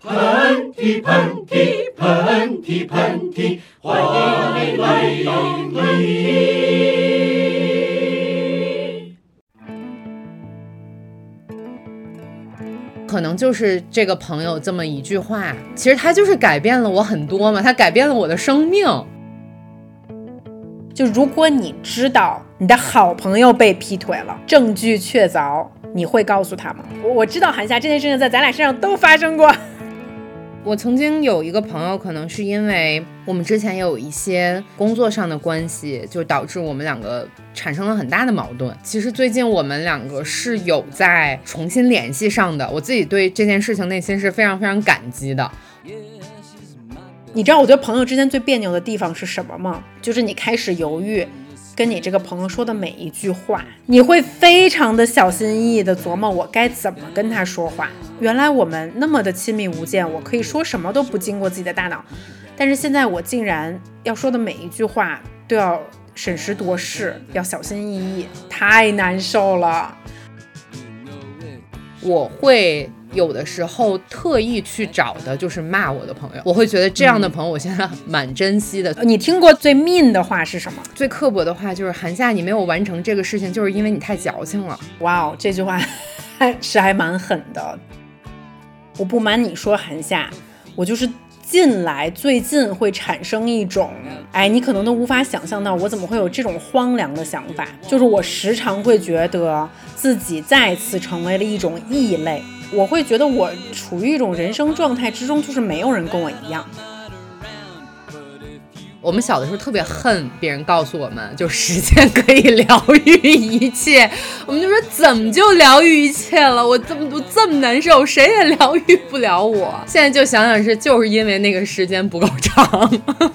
[0.00, 5.32] 喷嚏喷嚏喷嚏喷嚏，欢迎来到
[5.74, 6.38] 喷嚏。
[13.08, 18.86] 可能就是这个朋友这么一句话，其实他就是改变了我很多嘛，他改变了我的生命。
[20.94, 26.84] 就如果你知道你的好朋友被劈腿了，证据确凿，你会告诉他吗？
[27.02, 29.52] 我我知道韩夏这件事情在咱俩身上都发生过。
[30.68, 38.76] 我曾经有一个朋友，可能是因为我们之前有一些工作上的关系，就导致我们两个产生了很大的矛盾。
[38.82, 45.50] 其实最近我们两个是有在重新联系上的，我自己对这件事情内心是非常非常感激的。
[47.32, 49.82] 你知道我觉得朋友之间最别扭的地方是什么吗？
[50.02, 51.26] 就是你开始犹豫，
[51.78, 57.88] 跟你这个朋友说的每一句话，你会非常的小心翼翼的琢磨我该怎么跟他说话。
[58.18, 62.04] 原来我们那么的亲密无间，我可以说什么都不经过自己的大脑，
[62.56, 65.80] 但是现在我竟然要说的每一句话都要
[66.16, 69.96] 审时度势，要小心翼翼，太难受了。
[72.00, 72.90] 我会。
[73.14, 78.94] 有的时候特意去找的就是骂我的朋友，我会觉得这样的朋友我现在蛮珍惜的。
[79.02, 80.82] 你听过最 mean 的话是什么？
[80.94, 84.78] 最刻薄的话就是韩夏，你没有完成这个事情，就是因为你太矫情了。
[85.00, 85.80] 哇哦，这句话
[86.60, 87.78] 是还蛮狠的。
[88.98, 90.28] 我不瞒你说，韩夏，
[90.74, 91.08] 我就是
[91.40, 93.90] 近来最近会产生一种，
[94.32, 102.42] 哎，你可能都无法想象到我怎么会有这种荒凉的想法，就是我时常会觉得自己再次成为了一种异类。
[102.70, 106.64] 我会觉得我处于一种人生状态之中，就是没有人跟我一样。
[109.00, 114.10] 我们小的时候特别恨别人告诉我们，就时间可以疗愈一切，
[114.44, 116.66] 我们就说怎么就疗愈一切了？
[116.66, 119.80] 我这么多这么难受，谁也疗愈不了我。
[119.86, 123.00] 现在就想想是就是因为那个时间不够长。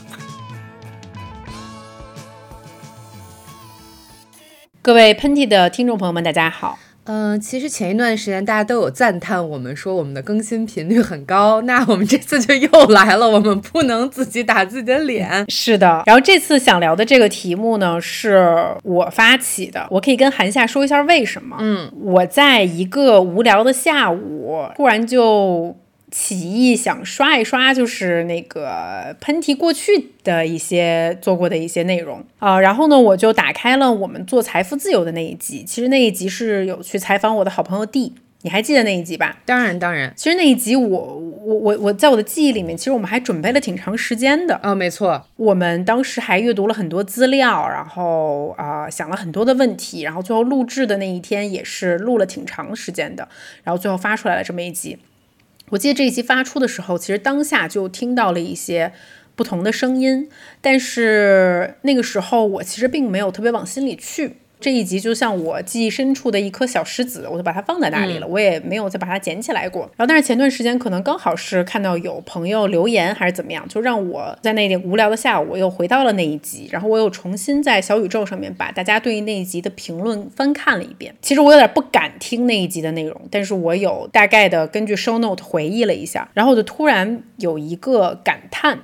[4.81, 6.77] 各位喷嚏的听众朋友们，大家好。
[7.05, 15.45] 嗯，其实前一段时间大家都有赞叹我们说我们的更新频率很高，那我们这次就又来了，我们不能自己打自己的脸。
[15.49, 21.57] 是的，然后这次想聊的这个题目呢，是我发起的，我可以跟韩夏说一下为什么。
[21.59, 25.75] 嗯，我在一个无聊的下午，突然就。
[26.15, 35.63] 起意想刷一刷，就是那个喷嚏过去的一些做过的一些内容啊，然后呢，我就打开了我们做财富自由的那一集。
[35.63, 38.13] 其实那一集是有去采访我的好朋友 D，
[38.43, 39.39] 你还记得那一集吧？
[39.43, 40.13] 当然，当然。
[40.15, 45.25] 其实那一集我我我我在我的记忆里面，其实我们还准备了挺长时间的啊，没错。
[45.35, 53.27] 我们当时还阅读了很多资料，然后啊想了很多的问题，然后最后录制的那一天也是录了挺长时间的，
[53.63, 54.99] 然后最后发出来了这么一集。
[55.73, 58.93] 我记得这一集发出的时候，其实当下就听到了一些
[59.35, 60.29] 不同的声音，
[60.61, 64.37] 但是那个时候我其实并没有特别往心里去。
[64.63, 69.81] 这一集就像我记忆深处的一颗小石子，我就把它放在那里了，我也没有再把它捡起来过。
[69.97, 81.13] 然后，但是前段时间可能刚好是看到有朋友留言还是怎么样，就让我在那点无聊的下午，我又回到了那一集，然后我又重新在小宇宙上面把大家对那一集的评论翻看了一遍。
[81.21, 88.79] 其实我有点不敢听那一集的内容，但是我有大概的根据 show note 回忆了一下，然后我就突然有一个感叹，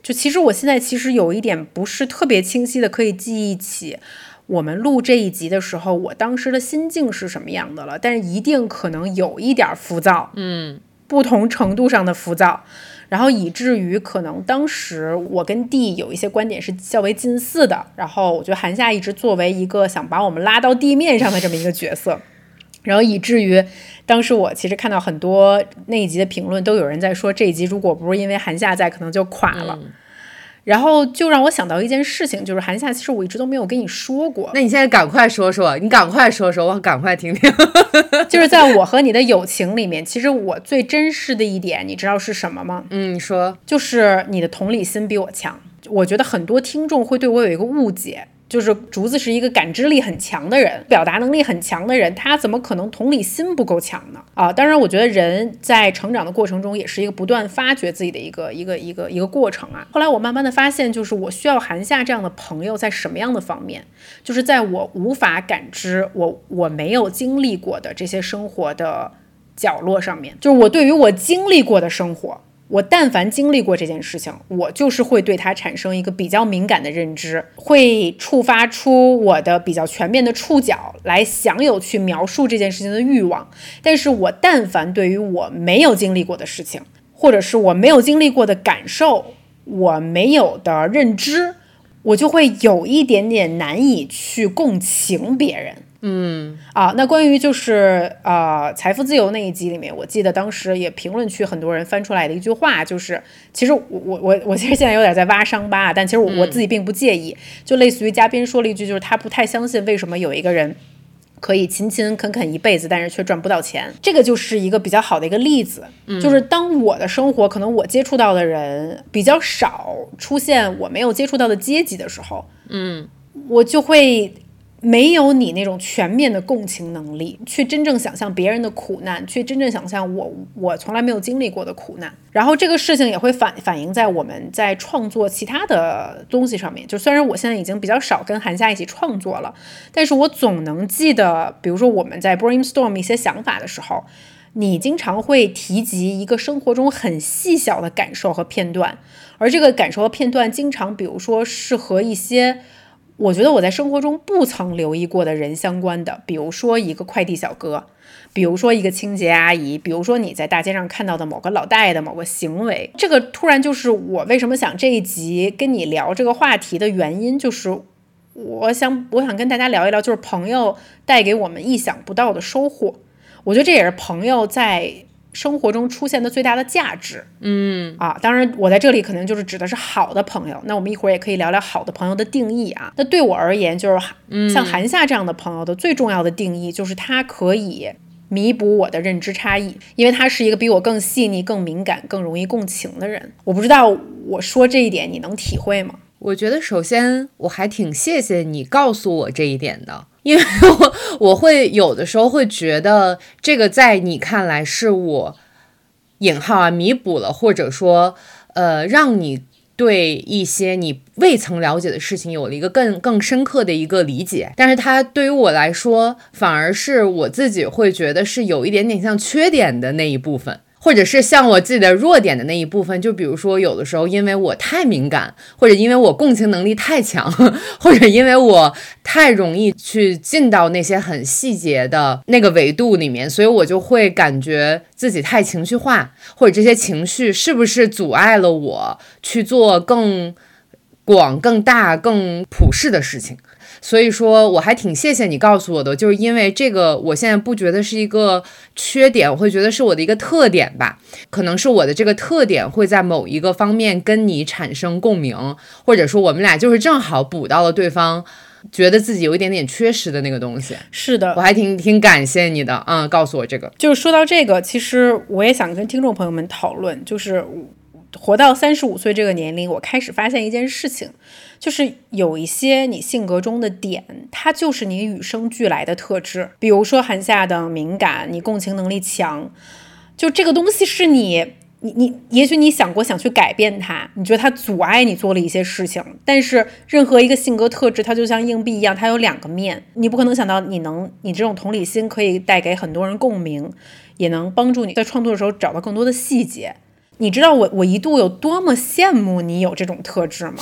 [0.00, 3.98] 就其实我现在其实有一点不是特别清晰的可以记忆起。
[4.46, 7.98] 我们录这一集的时候，我当时的心境是什么样的了？
[7.98, 12.62] 但是一定可能有一点浮躁，嗯，不同程度上的浮躁，
[13.08, 17.86] 然后以至于可能当时我跟 D 有一些观点是较为近似的。
[17.96, 22.20] 然后我觉得韩夏一直作为一个想把我们拉到地面上的这么一个角色，
[22.84, 23.64] 然后以至于
[24.04, 29.78] 当时我其实看到很多那一集的评论，都有人在说这一集如果不是因为韩夏在，可能就垮了。
[30.64, 34.50] 然后就让我想到一件事情，就是韩夏，其实我一直都没有跟你说过。
[34.54, 37.52] 那你现在赶快说说，你赶快说说，我赶快听听。
[38.28, 42.84] 就是在我和你的友情里面，其实我最珍视的一点，你知道是什么吗？
[42.90, 45.60] 嗯，你说，就是你的同理心比我强。
[45.90, 48.26] 我觉得很多听众会对我有一个误解。
[48.48, 54.22] 就是竹子是一个感知力很强的人，表达能力很强的人，他怎么可能同理心不够强呢？
[54.34, 59.86] 啊，当然，我觉得人在成长的过程中也是一个不断发掘自己的一个一个一个一个过程啊。
[59.90, 63.84] 后来我慢慢的发现，就是我需要韩夏这样的朋友在什么样的方面？
[64.22, 69.10] 就是在我无法感知我我没有经历过的这些生活的
[69.56, 72.40] 角落上面，就是我对于我经历过的生活。
[72.68, 83.48] 我但凡经历过这件事情，我就是会对它产生一个比较敏感的认知，会触发出我的比较全面的触角，来享有去描述这件事情的欲望。
[83.82, 86.80] 但是我但凡对于我没有经历过的事情，
[87.12, 89.34] 或者是我没有经历过的感受，
[89.64, 91.56] 我没有的认知，
[92.02, 95.76] 我就会有一点点难以去共情别人。
[96.06, 103.22] 嗯啊，那关于就是呃财富自由那一集里面，我记得当时也评论区很多人翻出来的一句话，就是
[103.54, 107.34] 其实我我我我其实现在有点在挖伤疤，但其实我我自己并不介意，
[107.64, 110.76] 就类似于嘉宾说了一句，就是他不太相信为什么有一个人。
[111.40, 115.84] 可以勤勤恳恳一辈子，但是却赚不到钱，这个就是一个比较好的一个例子。
[116.18, 123.06] 就是当我的生活可能我接触到的人比较少，出现我没有接触到的阶级的时候，嗯，
[123.48, 124.32] 我就会
[124.84, 132.12] 没有你那种全面的共情能力，去真正想象别人的苦难，去真正想象我我从来没有经历过的苦难。
[132.30, 136.86] 然后这个事情也会反反映在我们在创作其他的东西上面。
[136.86, 139.54] 就虽然我现在已经比较少跟韩夏一起创作了，
[139.90, 144.04] 但是我总能记得，比如说我们在 brainstorm 一些想法的时候，
[144.52, 148.98] 你经常会提及一个生活中很细小的感受和片段，
[149.38, 152.58] 而这个感受和片段经常，比如说是和一些。
[153.16, 157.86] 我觉得我在生活中不曾留意过的人相关的，比如说一个快递小哥，
[158.32, 167.78] 比如说一个清洁阿姨，比如说你在大街上看到的某个老大爷的某个行为，这个突然就是我为什么想这一集跟你聊这个话题的原因，就是
[168.32, 172.96] 我想我想跟大家聊一聊，就是朋友带给我们意想不到的收获。
[173.44, 175.04] 我觉得这也是朋友在。
[175.34, 180.58] 生活中出现的最大的价值，嗯啊，当然我在这里可能就是指的是好的朋友。
[180.64, 182.92] 那我们一会儿也可以聊聊好的朋友的定义啊。
[182.96, 187.90] 那对我而言，就是像韩夏这样的朋友的最重要的定义，就是他可以
[188.28, 193.32] 弥补我的认知差异，因为他是一个比我更细腻、更敏感、更容易共情的人。
[193.44, 193.96] 我不知道
[194.26, 195.96] 我说这一点你能体会吗？
[196.20, 200.06] 我觉得首先我还挺谢谢你告诉我这一点的。
[200.24, 200.94] 因为我
[201.30, 205.36] 我会有的时候会觉得这个在你看来是我
[206.18, 208.16] 引号啊弥补了，或者说
[208.54, 209.42] 呃让你
[209.76, 220.60] 对一些你未曾了解的事情有了一个更更深刻的一个理解，但是它对于我来说反而是我自己会觉得是有一点点像缺点的那一部分。
[220.84, 227.32] 或者是像我自己的弱点的那一部分，就比如说有的时候因为我太敏感，或者因为我共情能力太强，
[227.80, 240.34] 或者因为我太容易去进到那些很细节的那个维度里面，所以我就会感觉自己太情绪化，或者这些情绪是不是阻碍了我去做更
[241.06, 243.38] 广、更大、更普世的事情？
[243.84, 248.42] 所以说，我还挺谢谢你告诉我的，就是因为这个，我现在不觉得是一个
[248.74, 250.98] 缺点，我会觉得是我的一个特点吧。
[251.28, 255.36] 可能是我的这个特点会在某一个方面跟你产生共鸣，
[255.84, 258.24] 或者说我们俩就是正好补到了对方
[258.72, 260.74] 觉得自己有一点点缺失的那个东西。
[260.90, 263.70] 是的，我还挺挺感谢你的，嗯，告诉我这个。
[263.76, 267.44] 就是说到这个，其实我也想跟听众朋友们讨论，就是
[268.18, 271.10] 活到三十五岁这个年龄，我开始发现一件事情。
[271.58, 276.50] 就是有一些你性格中的点，它就是你与生俱来的特质。
[276.58, 279.50] 比如说韩夏的敏感，你共情能力强，
[280.14, 286.04] 就这个东西是你，你你，也许你想过想去改变它，你觉得它阻碍你做了一些事情。
[286.26, 293.72] 但是任何一个性格特质，它就像硬币一样，它有两个面，你不可能想到你能，你这种同理心可以带给很多人共鸣，
[294.18, 296.76] 也能帮助你在创作的时候找到更多的细节。
[297.18, 300.56] 你知道我我一度有多么羡慕你有这种特质吗？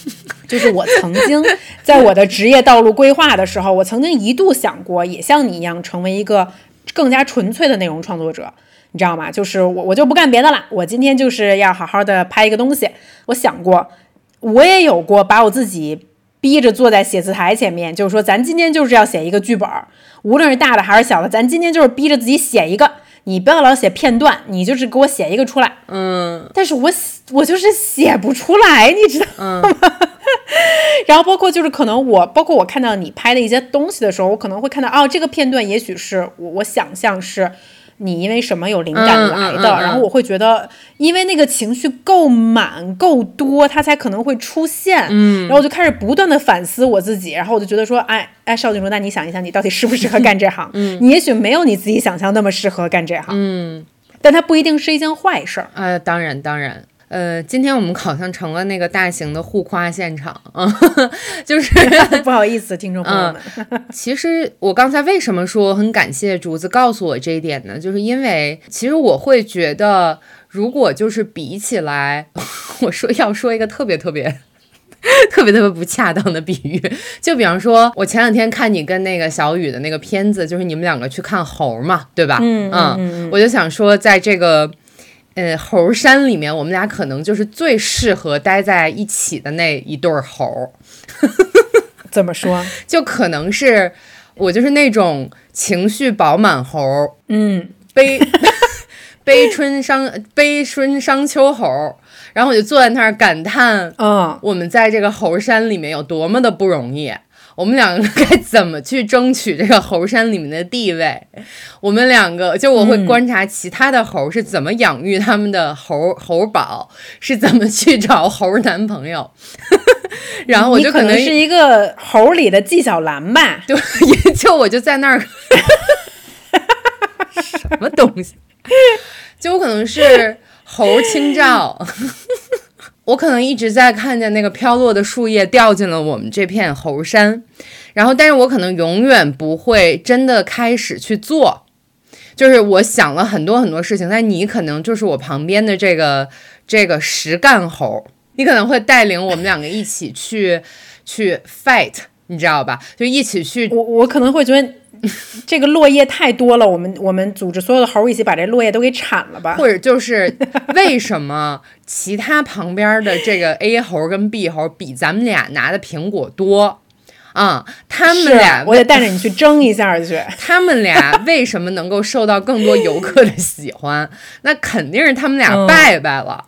[0.48, 1.44] 就是我曾经
[1.82, 6.50] 在我的职业道路规划的时候，我曾经一度想过，也像你一样成为一个
[6.94, 8.50] 更加纯粹的内容创作者，
[8.92, 9.30] 你知道吗？
[9.30, 12.88] 就是我我就不干别的了，我今天就是要好好的拍一个东西。
[13.26, 13.86] 我想过，
[14.40, 16.06] 我也有过把我自己
[16.40, 19.68] 逼着坐在写字台前面，就是说咱今天就是要写一个剧本，
[20.22, 22.90] 无论是大的还是小的，咱今天就是逼着自己写一个。
[23.28, 25.70] 你不要老写片段，你就是给我写一个出来。
[25.88, 26.90] 嗯，但是我
[27.30, 29.62] 我就是写不出来，你知道吗？
[31.06, 37.52] 然后包括就是可能我，包括我看到你拍的一些东西的时候，我可能会看到哦，这个片段也许是我我想象是。
[37.98, 39.62] 你因为什么有灵感来的？
[39.80, 45.06] 然后我会觉得，因为那个情绪够满够多，它才可能会出现。
[45.10, 50.68] 嗯，然后我就开始不断的反思我自己，然后我就觉得说，哎哎，邵静茹，那你想一想，你到底适不适合干这行？
[50.74, 53.26] 嗯，你也许没有你自己想象那么适合干这行。
[53.30, 53.84] 嗯，
[54.22, 55.68] 但它不一定是一件坏事儿。
[55.74, 56.84] 呃，当然当然。
[57.08, 60.66] 呃，今天我们好像成了那个大型的互夸现场啊，
[61.44, 61.72] 就是
[62.22, 63.84] 不好意思，听众朋友们。
[63.90, 67.78] 其实我刚才为什么说很感谢竹子告诉我这一点呢？
[67.78, 72.28] 就是因为其实我会觉得，如果就是比起来，
[72.82, 74.40] 我说要说一个特别特别
[75.32, 76.78] 特别特别不恰当的比喻，
[77.22, 82.38] 就比方说，我前两天看你跟那个小雨的那个片子，就是你们两个去看猴嘛，对吧？
[82.42, 84.70] 嗯嗯，我就想说，在这个。
[85.38, 90.72] 呃猴山里面，我们俩可能就是最适合待在一起的那一对猴。
[92.10, 92.64] 怎么说？
[92.88, 93.92] 就可能是
[94.34, 98.18] 我就是那种情绪饱满猴，嗯，悲
[99.22, 101.96] 悲春伤悲春伤秋猴，
[102.32, 107.14] 然后我就坐在那儿感叹，嗯，我们在这个猴山里面有多么的不容易。
[107.58, 111.20] 我们两个该怎么去争取这个猴山里面的地位？
[111.80, 116.88] 我们两个就我会观察其他的猴是怎么养育他们的猴猴宝，
[117.18, 119.28] 是怎么去找猴男朋友。
[120.46, 123.64] 然后我就可能是一个猴里的纪晓岚吧？
[123.66, 123.76] 对，
[124.24, 125.18] 也就我就在那儿，
[127.34, 128.36] 什么东西？
[129.40, 131.76] 就我可能是猴清照。
[133.08, 137.42] 我可能一直在看见那个飘落的树叶掉进了我们这片猴山，
[137.94, 141.64] 然后，但是我可能永远不会真的开始去做。
[142.36, 146.28] 就是我想了很多很多事情，但你可能就是我旁边的这个
[146.66, 150.60] 这个实干猴，你可能会带领我们两个一起去
[151.06, 151.94] 去 fight，
[152.26, 152.78] 你知道吧？
[152.94, 153.68] 就一起去。
[153.70, 154.68] 我我可能会觉得。
[155.46, 159.56] 这个落叶太多了，我们我们组织所有的猴一起把这落叶都给铲了吧？
[159.56, 160.36] 或者就是
[160.74, 166.80] 为什么其他旁边的这个 A 猴跟 B 猴比咱们俩拿的苹果多
[167.32, 167.64] 啊？
[167.88, 170.20] 他们俩我得带着你去争一下去。
[170.38, 174.08] 他们俩为什么能够受到更多游客的喜欢？
[174.42, 176.44] 那肯定是他们俩拜拜了。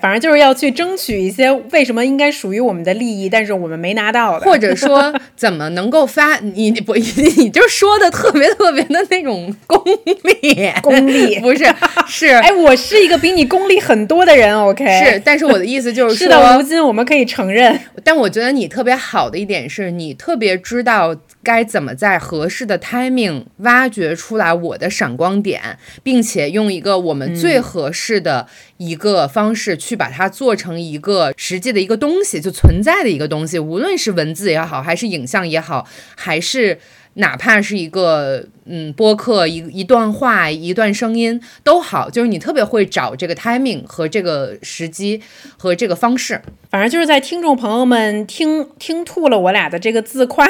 [0.00, 6.94] 反正就是要去争取一些为什么应该属于我们的利益，但是我们没拿到的，或者说怎么能够发你不
[7.36, 10.72] 你就说的特别特别的那种功利。
[10.82, 11.38] 功利。
[11.40, 11.66] 不是
[12.06, 12.28] 是。
[12.38, 14.84] 哎，我是一个比你功利很多的人，OK。
[15.04, 21.14] 是，但是我的意思就是说，事到如今我们可以承认，但我觉得你特别好的一点是你特别知道
[21.48, 28.46] 该怎么在合适的 timing 挖掘出来我的闪光点，并且用一个我们最合适的
[28.78, 29.98] 一个方式去。
[29.98, 36.78] 把它做成一个实际的一个东西，就存在的一个东西，无论是文字也好，还是影像也好，还是
[37.14, 45.20] 哪怕是一个嗯播客一一段话一段声音都好，就是你特别会找这个 timing 和这个时机
[45.56, 46.40] 和这个方式，
[46.70, 50.48] 反正就是在听众朋友们听听吐了我俩的这个自夸，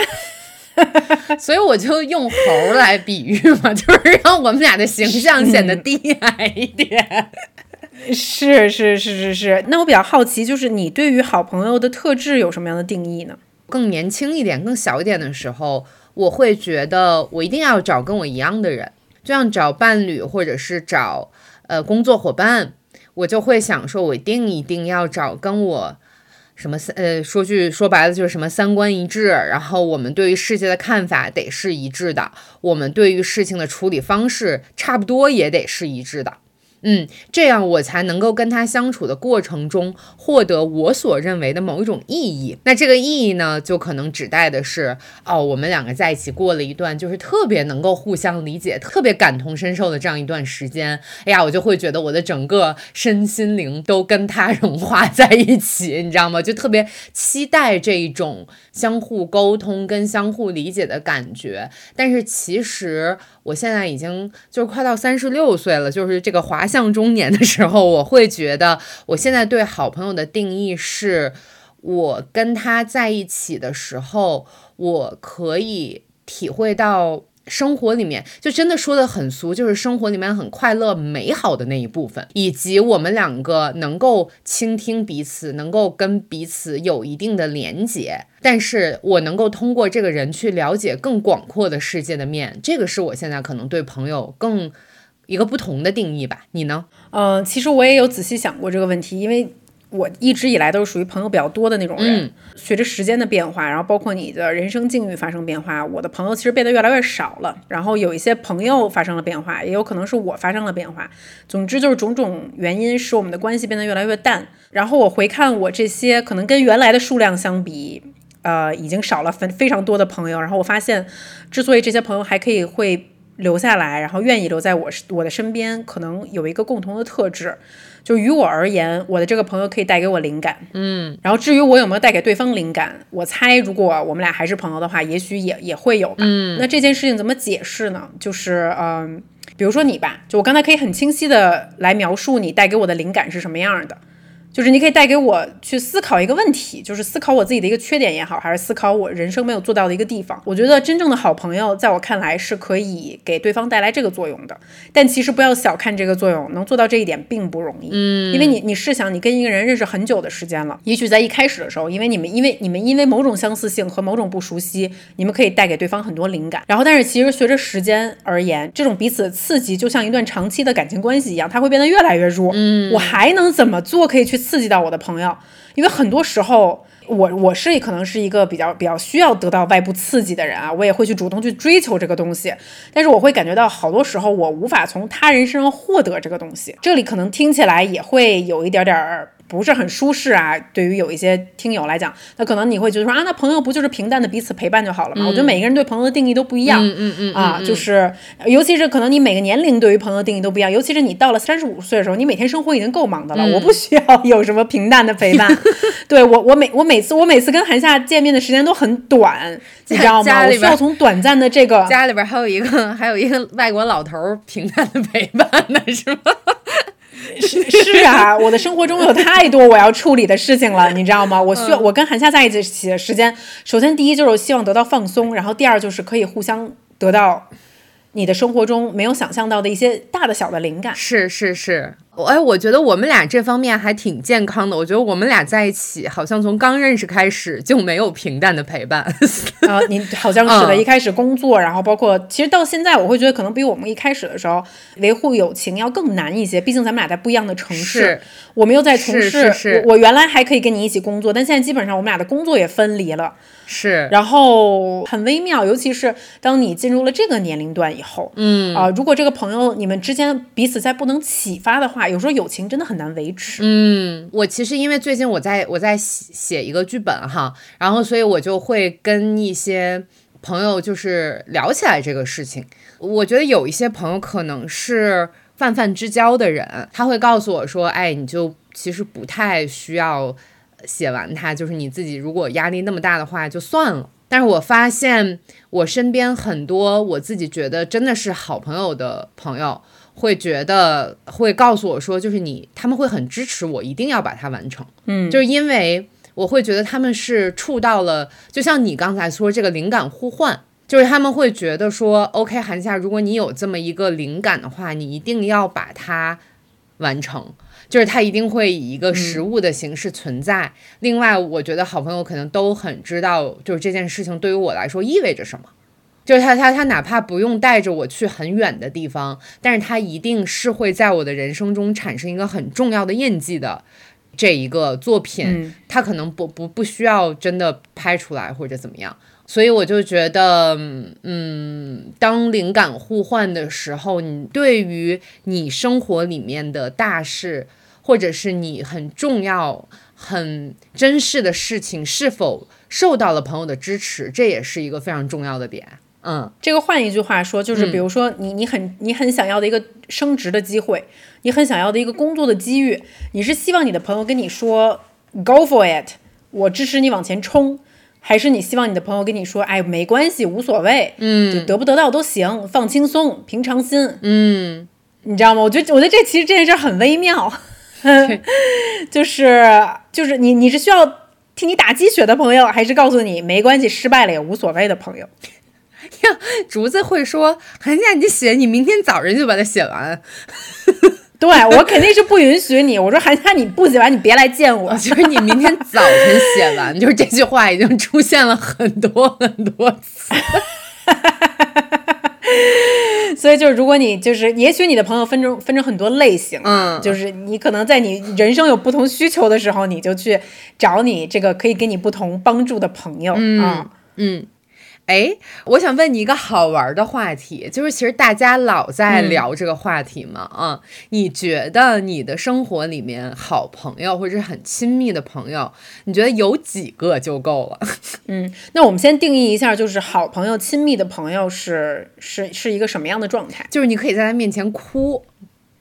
[1.39, 7.31] 所以我就用猴来比喻嘛， 就是让我们俩的形象显得低矮一点。
[8.13, 13.37] 是是是是是，那我比较好奇，就是你对于好朋友的特质有什么样的定义呢？
[13.69, 18.93] 更年轻一点、更小一点的时候，我会觉得我一定要找跟我一样的人，
[19.23, 21.31] 就像找伴侣或者是找
[21.67, 22.73] 呃工作伙伴，
[23.15, 25.97] 我就会想说，我一定一定要找跟我
[26.59, 36.39] 什么三呃说句说白了就是什么三观一致，然后我们对于世界的看法得是一致的，我们对于事情的处理方式差不多也得是一致的。
[36.83, 42.57] 嗯，这样我才能够跟他相处的过程中获得我所认为的某一种意义。
[42.65, 51.01] 那这个意义呢，就可能指代的是，哦，我们两个在一起过了一段就是特别能够互相理解、特别感同身受的这样一段时间。
[51.25, 56.41] 哎呀，我就会觉得我的整个身心灵都跟他 融化在一起，你知道吗？
[56.41, 61.71] 就特别期待这一种相互沟通跟相互理解的感觉。
[61.97, 63.19] 但是其实。
[63.49, 71.33] 我现在已经就快到三十六岁了，就是这个滑向中年的时候，我会觉得，我现在对好朋友的定义是，
[71.81, 77.25] 我跟他在一起的时候，我可以体会到。
[77.49, 88.27] 生活里面就真的说的很俗，就是生活里面很快乐美好的那一部分，以及我们两个能够倾听彼此，能够跟彼此有一定的连接。
[88.41, 94.71] 但是我能够通过这个人去了解更广阔的世界的面，这个是我现在可能对朋友更
[95.27, 96.47] 一个不同的定义吧。
[96.53, 96.87] 你呢？
[97.11, 99.55] 嗯，其实我也有仔细想过这个问题，因为。
[99.91, 102.31] 我一直以来都是属于朋友比较多的那种人。
[102.55, 107.57] 随着时间的变化，然后包括你的人生境遇发生变化，我的朋友其实变得越来越少了。
[107.69, 111.11] 然后有一些朋友发生了变化，也有可能是我发生了变化。
[111.49, 114.47] 总之就是种种原因使我们的关系变得越来越淡。
[114.71, 118.03] 然后我回看我这些可能跟原来的数量相比，
[118.43, 120.39] 呃，已经少了非非常多的朋友。
[120.39, 121.07] 然后我发现，
[121.51, 127.57] 之所以这些朋友还可以会留下来，然后愿意留在我我的身边，可能有一个共同的特质。
[128.05, 136.17] 就于我而言，我的这个朋友可以带给我灵感，嗯，然后至于我有没有带给对方灵感，我猜如果我们俩还是朋友的话，也许也也会有吧。
[136.21, 138.09] 嗯，那这件事情怎么解释呢？
[138.19, 139.23] 就是，嗯，
[139.57, 143.99] 比如说你吧，就我刚才可以很清晰的来描述你带给我的灵感是什么样的。
[144.59, 150.43] 就是你可以带给我去思考一个问题，就是思考我自己的一个缺点也好，还是思考我人生没有做到的一个地方。
[150.45, 154.59] 我觉得真正的好朋友，在我看来是可以给对方带来这个作用的。
[154.93, 157.91] 但其实不要小看这个作用，能做到这一点并不容易。
[157.93, 166.65] 嗯，因为你你试想，你跟一个人认识很久的时间了，也许在一开始的时候，因为你们因为你们因为某种相似性和某种不熟悉，你们可以带给对方很多灵感。
[166.67, 172.51] 然后，但是其实随着时间而言，这种彼此刺激就像一段长期的感情关系一样，它会变得越来越弱。
[172.57, 175.37] 嗯，我还能怎么做可以去刺激到我的朋友？
[175.75, 182.55] 因为很多时候，我我是可能是一个比较比较需要得到外部刺激的人啊，我也会去主动去追求这个东西。
[182.95, 186.75] 但是我会感觉到好多时候我无法从他人身上获得这个东西。
[186.81, 189.31] 这里可能听起来也会有一点点儿。
[189.49, 195.25] 不是很舒适啊，对于有一些听友来讲，那可能你会觉得说啊，那朋友不就是平淡的彼此陪伴就好了吗？
[195.27, 198.13] 我觉得每个人对朋友的定义都不一样，嗯嗯嗯啊，就是
[198.47, 205.49] 尤其是可能你每个年龄对于朋友的定义都不一样，尤其是你到了三十五岁的时候，你每天生活已经够忙的了，我不需要有什么平淡的陪伴。
[206.07, 210.45] 对我，我每我每次我每次跟韩夏见面的时间都很短， 你知道吗？
[210.47, 216.33] 我需要从短暂的这个家里边还有一个还有一个外国老头平淡的陪伴呢，是吗？
[217.41, 221.41] 是 是啊，我的生活中有太多我要处理的事情了，你知道吗？
[221.41, 223.35] 我需要我跟韩夏在一起的时间，
[223.65, 227.49] 首先第一就是希望得到放松，然后第二就是可以互相得到。
[228.13, 231.95] 你的生活中没有想象到的一些大的小的灵感，是是是，
[232.27, 234.77] 哎，我觉得我们俩这方面还挺健康的。
[234.77, 239.03] 我觉得我们俩在一起，好像从刚认识开始就没有平淡的陪伴。
[239.69, 244.65] 啊，你好像是的，一开始工作，然后包括其实到现在，我会觉得可能比我们一开始的时候
[244.97, 246.61] 维护友情要更难一些。
[246.61, 248.19] 毕竟咱们俩在不一样的城市，
[248.55, 253.35] 我们又在从事，我我原来还可以跟你一起工作，但现在基本上我们俩的工作也分离了。
[253.71, 263.61] 是，然后很微妙，尤其是当你进入了这个年龄段以后，嗯啊，如果这个朋友你们之间彼此再不能启发的话，有时候友情真的很难维持。
[263.63, 270.03] 嗯，我其实因为最近我在我在写写一个剧本哈，然后所以我就会跟一些
[270.41, 272.65] 朋友就是聊起来这个事情。
[272.99, 280.35] 我觉得有一些朋友可能是泛泛之交的人，他会告诉我说，哎，你就其实不太需要。
[280.85, 282.15] 写完它，就是你自己。
[282.15, 284.09] 如果压力那么大的话，就算了。
[284.29, 289.81] 但是我发现我身边很多我自己觉得真的是好朋友的朋友，
[290.15, 294.85] 会觉得会告诉我说，就是你他们会很支持我，一定要把它完成。
[295.07, 306.39] 嗯，就是因为我会觉得他们是触到了，就像你刚才说这个灵感互换，就是他们会觉得说，OK，韩夏，如果你有这么一个灵感的话，你一定要把它
[306.99, 307.55] 完成。
[307.89, 310.73] 就是他一定会以一个实物的形式存在。
[311.01, 315.67] 另外，我觉得好朋友可能都很知道，就是这件事情对于我来说意味着什么。
[316.25, 323.83] 就是他他他哪怕不用带着我去很远的地方，但是他一定是会在我的人生中产生一个很重要的印记的
[324.37, 325.73] 这一个作品。
[325.89, 329.17] 他可能不不不需要真的拍出来或者怎么样。
[329.47, 330.77] 所以我就觉得，
[331.23, 337.67] 嗯，当灵感互换的时候，你对于你生活里面的大事。
[338.09, 345.87] 或者是你很重要、很珍视的事情，是否受到了朋友的支持，这也是一个非常重要的点。
[346.23, 351.05] 嗯，这个换一句话说，就是比如说你你很你很想要的一个升职的机会，
[351.43, 355.03] 你很想要的一个工作的机遇，你是希望你的朋友跟你说
[355.45, 356.13] “Go for it”，
[356.51, 357.79] 我支持你往前冲，
[358.21, 364.09] 还是你希望你的朋友跟你说“哎，没关系，无所谓，嗯，就得不得到都行，放轻松，平常心”。
[364.23, 364.89] 嗯，
[365.25, 365.61] 你知道吗？
[365.61, 367.53] 我觉得我觉得这其实这件事很微妙。
[369.11, 369.65] 就是
[370.13, 371.07] 就是你你是需要
[371.55, 375.27] 替你打鸡血的朋友，还是告诉你没关系，失败了也无所谓的朋友？
[376.23, 380.21] 呀，竹子会说：“寒假你写，你明天早晨就把它写完。
[381.39, 382.99] ”对我肯定是不允许你。
[382.99, 384.93] 我说寒假你不写完，你别来见我。
[384.97, 390.35] 就是你明天早晨写完，就是这句话已经出现了很多很多次。
[393.37, 400.39] 所以就是，如果你就是，也许你的朋友分成分成很多类型，嗯，就是你可能在你人生有不同需求的时候，你就去
[400.77, 404.47] 找你这个可以给你不同帮助的朋友，嗯嗯。
[405.09, 415.73] 哎，我想问你一个好玩的话题，就是其实大家老在聊这个话题嘛，啊，你觉得你的生活里面好朋友或者是很亲密的朋友，
[416.05, 417.89] 你觉得有几个就够了？
[418.29, 423.67] 嗯，那我们先定义一下，就是好朋友、亲密的朋友是是是一个什么样的状态？
[423.71, 425.25] 就是你可以在他面前哭，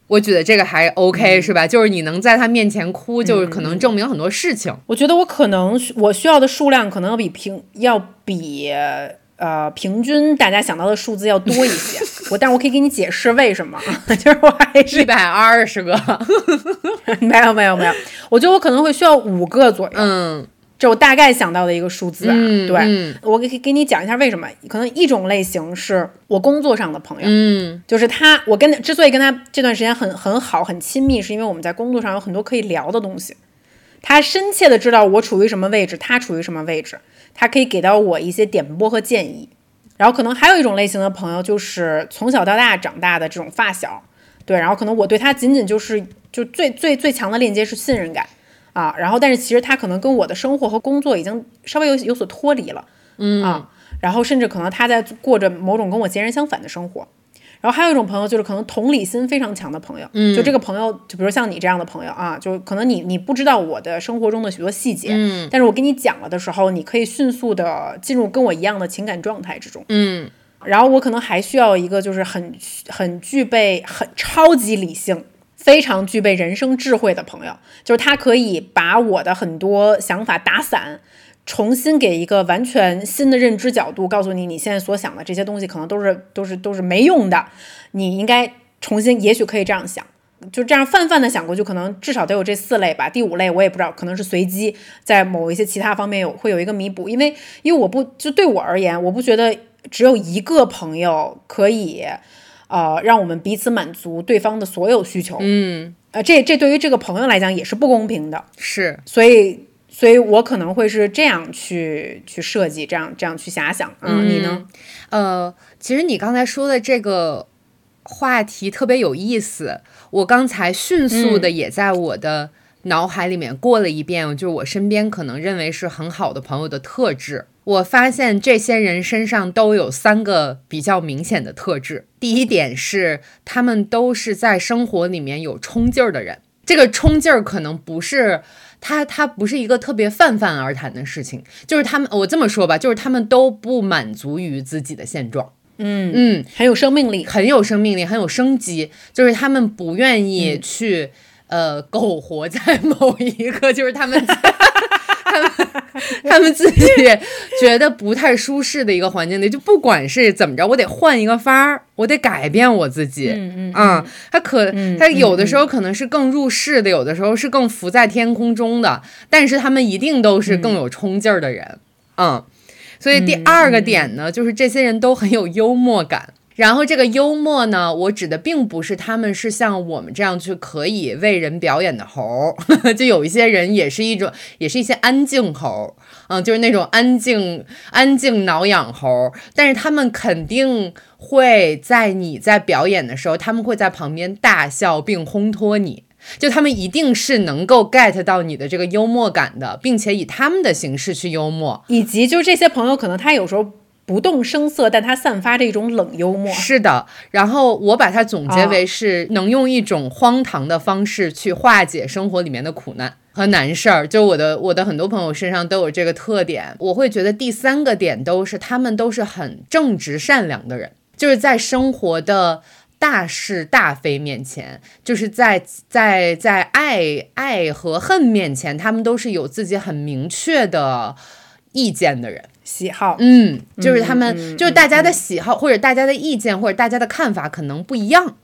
[0.07, 1.67] 我觉得这个还 OK 是吧？
[1.67, 4.73] 就是你能在他面前哭，就是可能证明很多事情。
[4.87, 8.71] 我觉得我可能我需要的数量可能要比平要比。
[9.39, 11.99] 呃，平均大家想到的数字要多一些，
[12.33, 13.79] 我，但是我可以给你解释为什么，
[14.17, 15.95] 就是我还是一百二十个，
[17.21, 17.93] 没有没有没有，
[18.31, 19.91] 我觉得我可能会需要五个左右。
[19.93, 20.43] 嗯
[20.79, 24.47] 这我大概想到的一个数字啊，嗯对、嗯我给给你讲一下为什么。
[24.67, 33.35] 可能一种类型是我工作上的朋友，嗯就是他，我跟之所以跟他这段时间很很好很亲密，是因为我们在工作上有很多可以聊的东西。
[34.01, 36.99] 他深切的知道我处于什么位置，他处于什么位置，
[37.33, 39.49] 他可以给到我一些点拨和建议。
[39.97, 44.03] 然后可能还有一种类型的朋友，就是从小到大长大的这种发小，
[44.45, 48.23] 对，然后可能我对他仅仅就是就最最最强的链接是信任感
[48.77, 52.85] 啊，然后但是其实他可能跟我的生活和工作已经稍微有有所脱离了，
[53.17, 57.07] 嗯啊，然后甚至可能他在过着某种跟我截然相反的生活。
[57.59, 70.29] 然后还有一种朋友，就是可能同理心非常强的朋友，嗯，就这个朋友，就比如像你这样的朋友啊，就可能你你不知道我的生活中的许多细节，嗯，但是我跟你讲了的时候，你可以迅速的进入跟我一样的情感状态之中，嗯
[70.65, 72.53] 然后我可能还需要一个就是很
[72.89, 75.23] 很具备很超级理性。
[75.67, 81.01] 非常具备人生智慧的朋友，就是他可以把我的很多想法打散，
[81.45, 87.47] 重新给一个完全新的认知角度，告诉你你现在所想的这些东西可能都是都是都是没用的，
[87.91, 88.49] 你应该
[88.79, 90.05] 重新，也许可以这样想。
[90.53, 93.09] 就这样泛泛的想过，就可能至少得有这四类吧。
[93.09, 97.09] 第五类我也不知道，可能是随机，在某一些其他方面有会有一个弥补。
[97.09, 99.53] 因为因为我不就对我而言，我不觉得
[99.91, 102.05] 只有一个朋友可以，
[102.67, 105.37] 呃，让我们彼此满足对方的所有需求。
[105.39, 108.43] 嗯，呃，这这对于这个朋友来讲也是不公平的。
[108.57, 113.93] 是，所以，所以我可能会是这样去去设计，这样这样去遐想。
[114.01, 114.65] 嗯，你呢？
[115.09, 117.47] 呃，其实你刚才说的这个
[118.03, 122.49] 话题特别有意思，我刚才迅速的也在我的
[122.83, 127.45] 脑海里面过了一遍，就是我身边可能认为是很好的朋友的特质。
[127.67, 132.07] 我发现这些人身上都有三个比较明显的特质。
[132.17, 136.39] 第一点是，他们都是在生活里面有冲劲儿的人。
[136.65, 138.41] 这个冲劲儿可能不是
[138.79, 145.51] 他，他不是一个特别泛泛而谈的事情，就是他们，我这么说吧，就是他们都不满足于自己的现状。
[145.77, 147.25] 嗯嗯，很有生命力。
[147.25, 151.09] 很有生命力，很有生机，就是他们不愿意去、
[151.47, 154.25] 呃苟活在某一个，就是他们
[155.31, 155.51] 他们
[156.23, 156.85] 他们自己
[157.59, 163.29] 觉得不太舒适的一个环境里，就不管是怎么着，我得换一个法儿，我得改变我自己。
[163.35, 171.79] 嗯嗯啊、他可嗯他有的时候可能是更入世的，有的时候是更浮在天空中的，但是他们一定都是更有冲劲儿的人。
[172.17, 172.43] 嗯，
[172.99, 176.33] 所以第二个点呢，就是这些人都很有幽默感。
[176.57, 185.95] 然后这个幽默呢，我指的并不是他们是像我们这样去可以为人表演的猴儿， 就有一些人也是一种，也是一些安静猴，
[186.29, 189.31] 嗯，就是那种安静、安静挠痒猴。
[189.53, 196.03] 但是他们肯定会在你在表演的时候，他们会在旁边大笑并烘托你。
[196.39, 201.85] 就他们一定是能够 get 到你的这个幽默感的，并且以他们的形式去幽默。
[201.87, 203.71] 以及就这些朋友，可能他有时候
[204.07, 206.51] 不动声色，但他散发着一种冷幽默。
[206.53, 214.07] 是的，然后我把它总结为是能用一种荒唐的方式去化解生活里面的苦难和难事儿。
[214.07, 222.63] 就我的我的很多朋友身上都有这个特点，我会觉得第三个点都是他们都是很正直善良的人，就是在生活的。
[222.99, 231.15] 大是大非面前，就是在在在爱爱和恨面前，他们都是有自己很明确的
[231.73, 232.43] 意见的人。
[232.67, 238.35] 喜好，嗯，就是他们，嗯就是大家的喜好、或者大家的意见或者大家的看法可能不一样，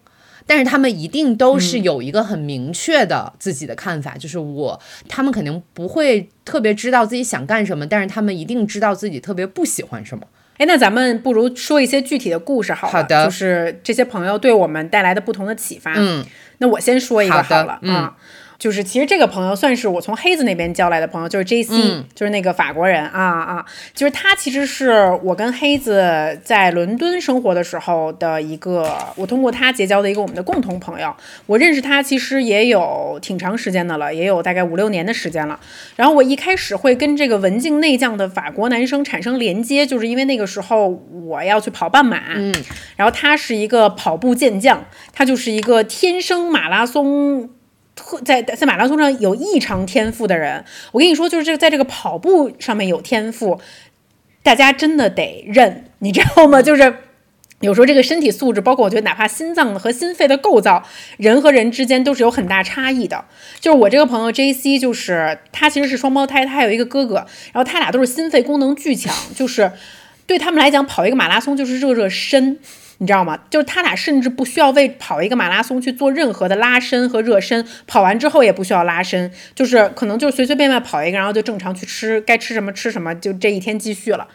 [0.47, 10.23] 但是他们一定都是嗯有一个很明确的自己的看法，就是我，他们肯定不会特别知道自己想干什么，但是他们一定知道自己特别不喜欢什么。
[10.57, 12.93] 哎，那咱们不如说一些具体的故事好了。
[12.93, 15.93] 好的就是这些朋友对我们带来的不同的启发。
[15.97, 16.23] 嗯，
[16.59, 18.15] 那我先说一个好的了、嗯啊。
[18.63, 31.13] 就是其实这个朋友算是我从黑子那边交来的朋友，就是 J C，、嗯就是那个法国人啊啊，就是他其实是我跟黑子在伦敦生活的时候的一个，我通过他结交的一个我们的共同朋友。
[31.45, 35.60] 我认识他其实也有挺长时间的了，也有大概五六年的时间了。
[35.97, 40.88] 然后我一开始会跟这个文静内向的法国男生产生连接，就是因为那个时候
[41.26, 42.56] 我要去跑半马，嗯，
[42.95, 47.49] 然后他是一个跑步健将，他就是一个天生马拉松。
[47.95, 53.60] 特在在马拉松上有异常天赋的人，我跟你说，就是这个在这个跑步上面有天赋，
[54.41, 56.62] 大家真的得认，你知道吗？
[56.62, 56.95] 就是
[57.60, 60.84] 有时候这个身体素质，包括我觉得哪怕心脏和心肺的构造，
[61.17, 63.23] 人和人之间都是有很大差异的。
[63.60, 69.71] 就是我这个朋友 J C，就是他其实是双胞胎，他还有一个哥哥，然后他俩都是心肺功能巨强，就是
[70.27, 72.60] 对他们来讲跑一个马拉松就是热热身。
[73.04, 73.38] 你知道吗？
[73.50, 84.26] 就是他俩甚至不需要为跑一个马拉松去做任何的拉伸和热身，跑完之后也不需要拉伸，就是可能就是随随便便跑一个，然后就正常去吃，该吃什么吃什么，就这一天继续了。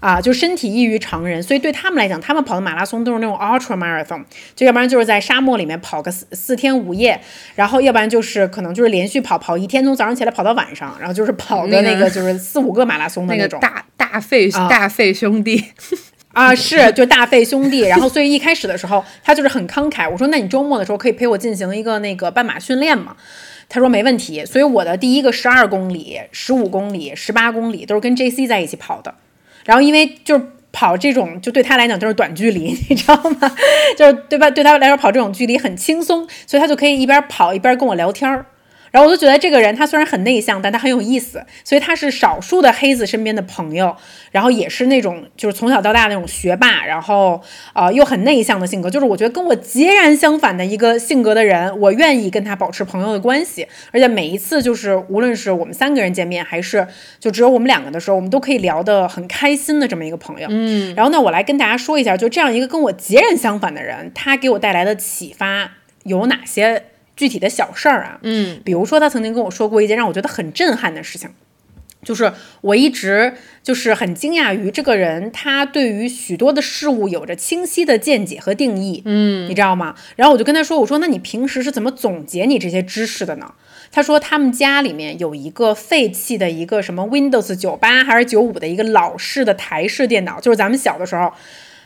[0.00, 4.22] 啊，就身体异于常人，所以对他们来讲，他们跑的马拉松都是那种 ultra marathon，
[4.54, 7.18] 就要不然就是在沙漠里面跑个四四天五夜，
[7.54, 13.58] 然后要不然就是可能就是连续跑跑一天，从早上起来跑到晚上，然后就是跑的那个就是四五个马拉松的那种。
[13.60, 15.64] 大大费大费兄弟
[16.34, 17.80] 啊，是就大费兄弟。
[17.80, 20.10] 然后所以一开始的时候，他就是很慷慨。
[20.10, 23.16] 我说，那你周末的时候可以陪我进行一个那个半马训练吗？
[23.68, 24.44] 他说没问题。
[24.44, 29.14] 所以我的第一个十二公里、十五公里、十八公里都是跟 J C 在一起跑的。
[29.64, 33.56] 然后，因为就是跑这种，就对他来讲就是短距离， 你知道吗？
[33.96, 34.50] 就是对吧？
[34.50, 38.44] 对他来说跑这种距离很轻松，所以他就可以一边跑一边跟我聊天儿。
[38.94, 43.96] 然后我就觉得这个人他虽然很内向，但他很有意思，所以他是少数的黑子身边的朋友，
[44.30, 56.86] 然后也是那种就是从小到大那种学霸，然后呃又很内向的性格，就是我觉得跟我截然相反的一个性格的人，我愿意跟他保持朋友的关系，而且每一次就是无论是我们三个人见面，还是
[57.18, 60.46] 就只有我们两个的时候，我们都可以聊得很开心的这么一个朋友。
[60.48, 65.72] 嗯，然后呢，我来跟大家说一下，就这样一个跟我截然相反的人，他给我带来的启发
[66.04, 66.84] 有哪些？
[67.16, 71.30] 具体的小事儿啊，嗯，比如说他曾经跟我说过一件让我觉得很震撼的事情，
[72.02, 79.94] 就是我一直就是很惊讶于这个人，他对于许多的事物有着清晰的见解和定义，嗯，你知道吗？
[80.16, 83.54] 然后我就跟他说，我说那你平时是怎么总结你这些知识的呢？
[83.92, 91.32] 他说他们家里面有一个废弃的一个什么 Windows 九八还是九五的一个老式的台式电脑，就是咱们小的时候。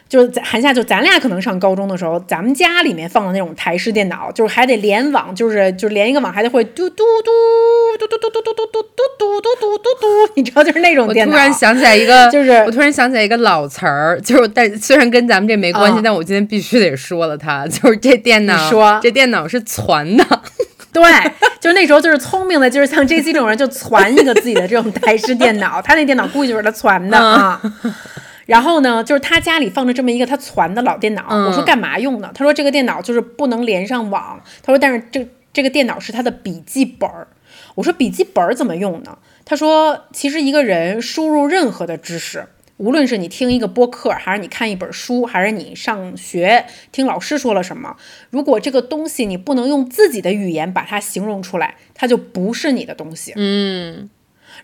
[0.09, 7.31] 就是韩夏，就咱俩可能上高中的时候，咱们家里面放的那种台式电脑，就是还得联网，就是就是连一个网还得会嘟嘟嘟
[7.99, 8.83] 嘟嘟嘟嘟嘟嘟嘟
[9.19, 11.33] 嘟嘟嘟嘟嘟，你知道就是那种电脑。
[11.33, 20.25] 我突然想起来一个，就是我突然想起来一个老词儿，就是但虽然跟咱们这没关系，但我今天必须得说了它，就是这电脑，说这电脑是攒的。
[20.91, 21.03] 对，
[21.61, 27.61] 就是那时候就是聪明的，就是像 J C 这种人就攒一个自己的这种台式电脑，他那电脑估计就是他攒的啊。
[28.49, 31.27] 然后呢，就是他家里放着这么一个他攒的老电脑。
[31.29, 32.31] 我说干嘛用呢？
[32.35, 34.43] 他说这个电脑就是不能连上网。
[34.63, 37.29] 他说但是这这个电脑是他的笔记本儿。
[37.75, 39.19] 我说笔记本儿怎么用呢？
[39.45, 42.47] 他说其实一个人输入任何的知识，
[42.79, 47.97] 无论是你听一个播客，还是你看一本书，还是你上学听老师说了什么，
[48.31, 53.35] 如果这个东西你不能用自己的语言把它形容出来，它就不是你的东西。
[53.37, 54.09] 嗯，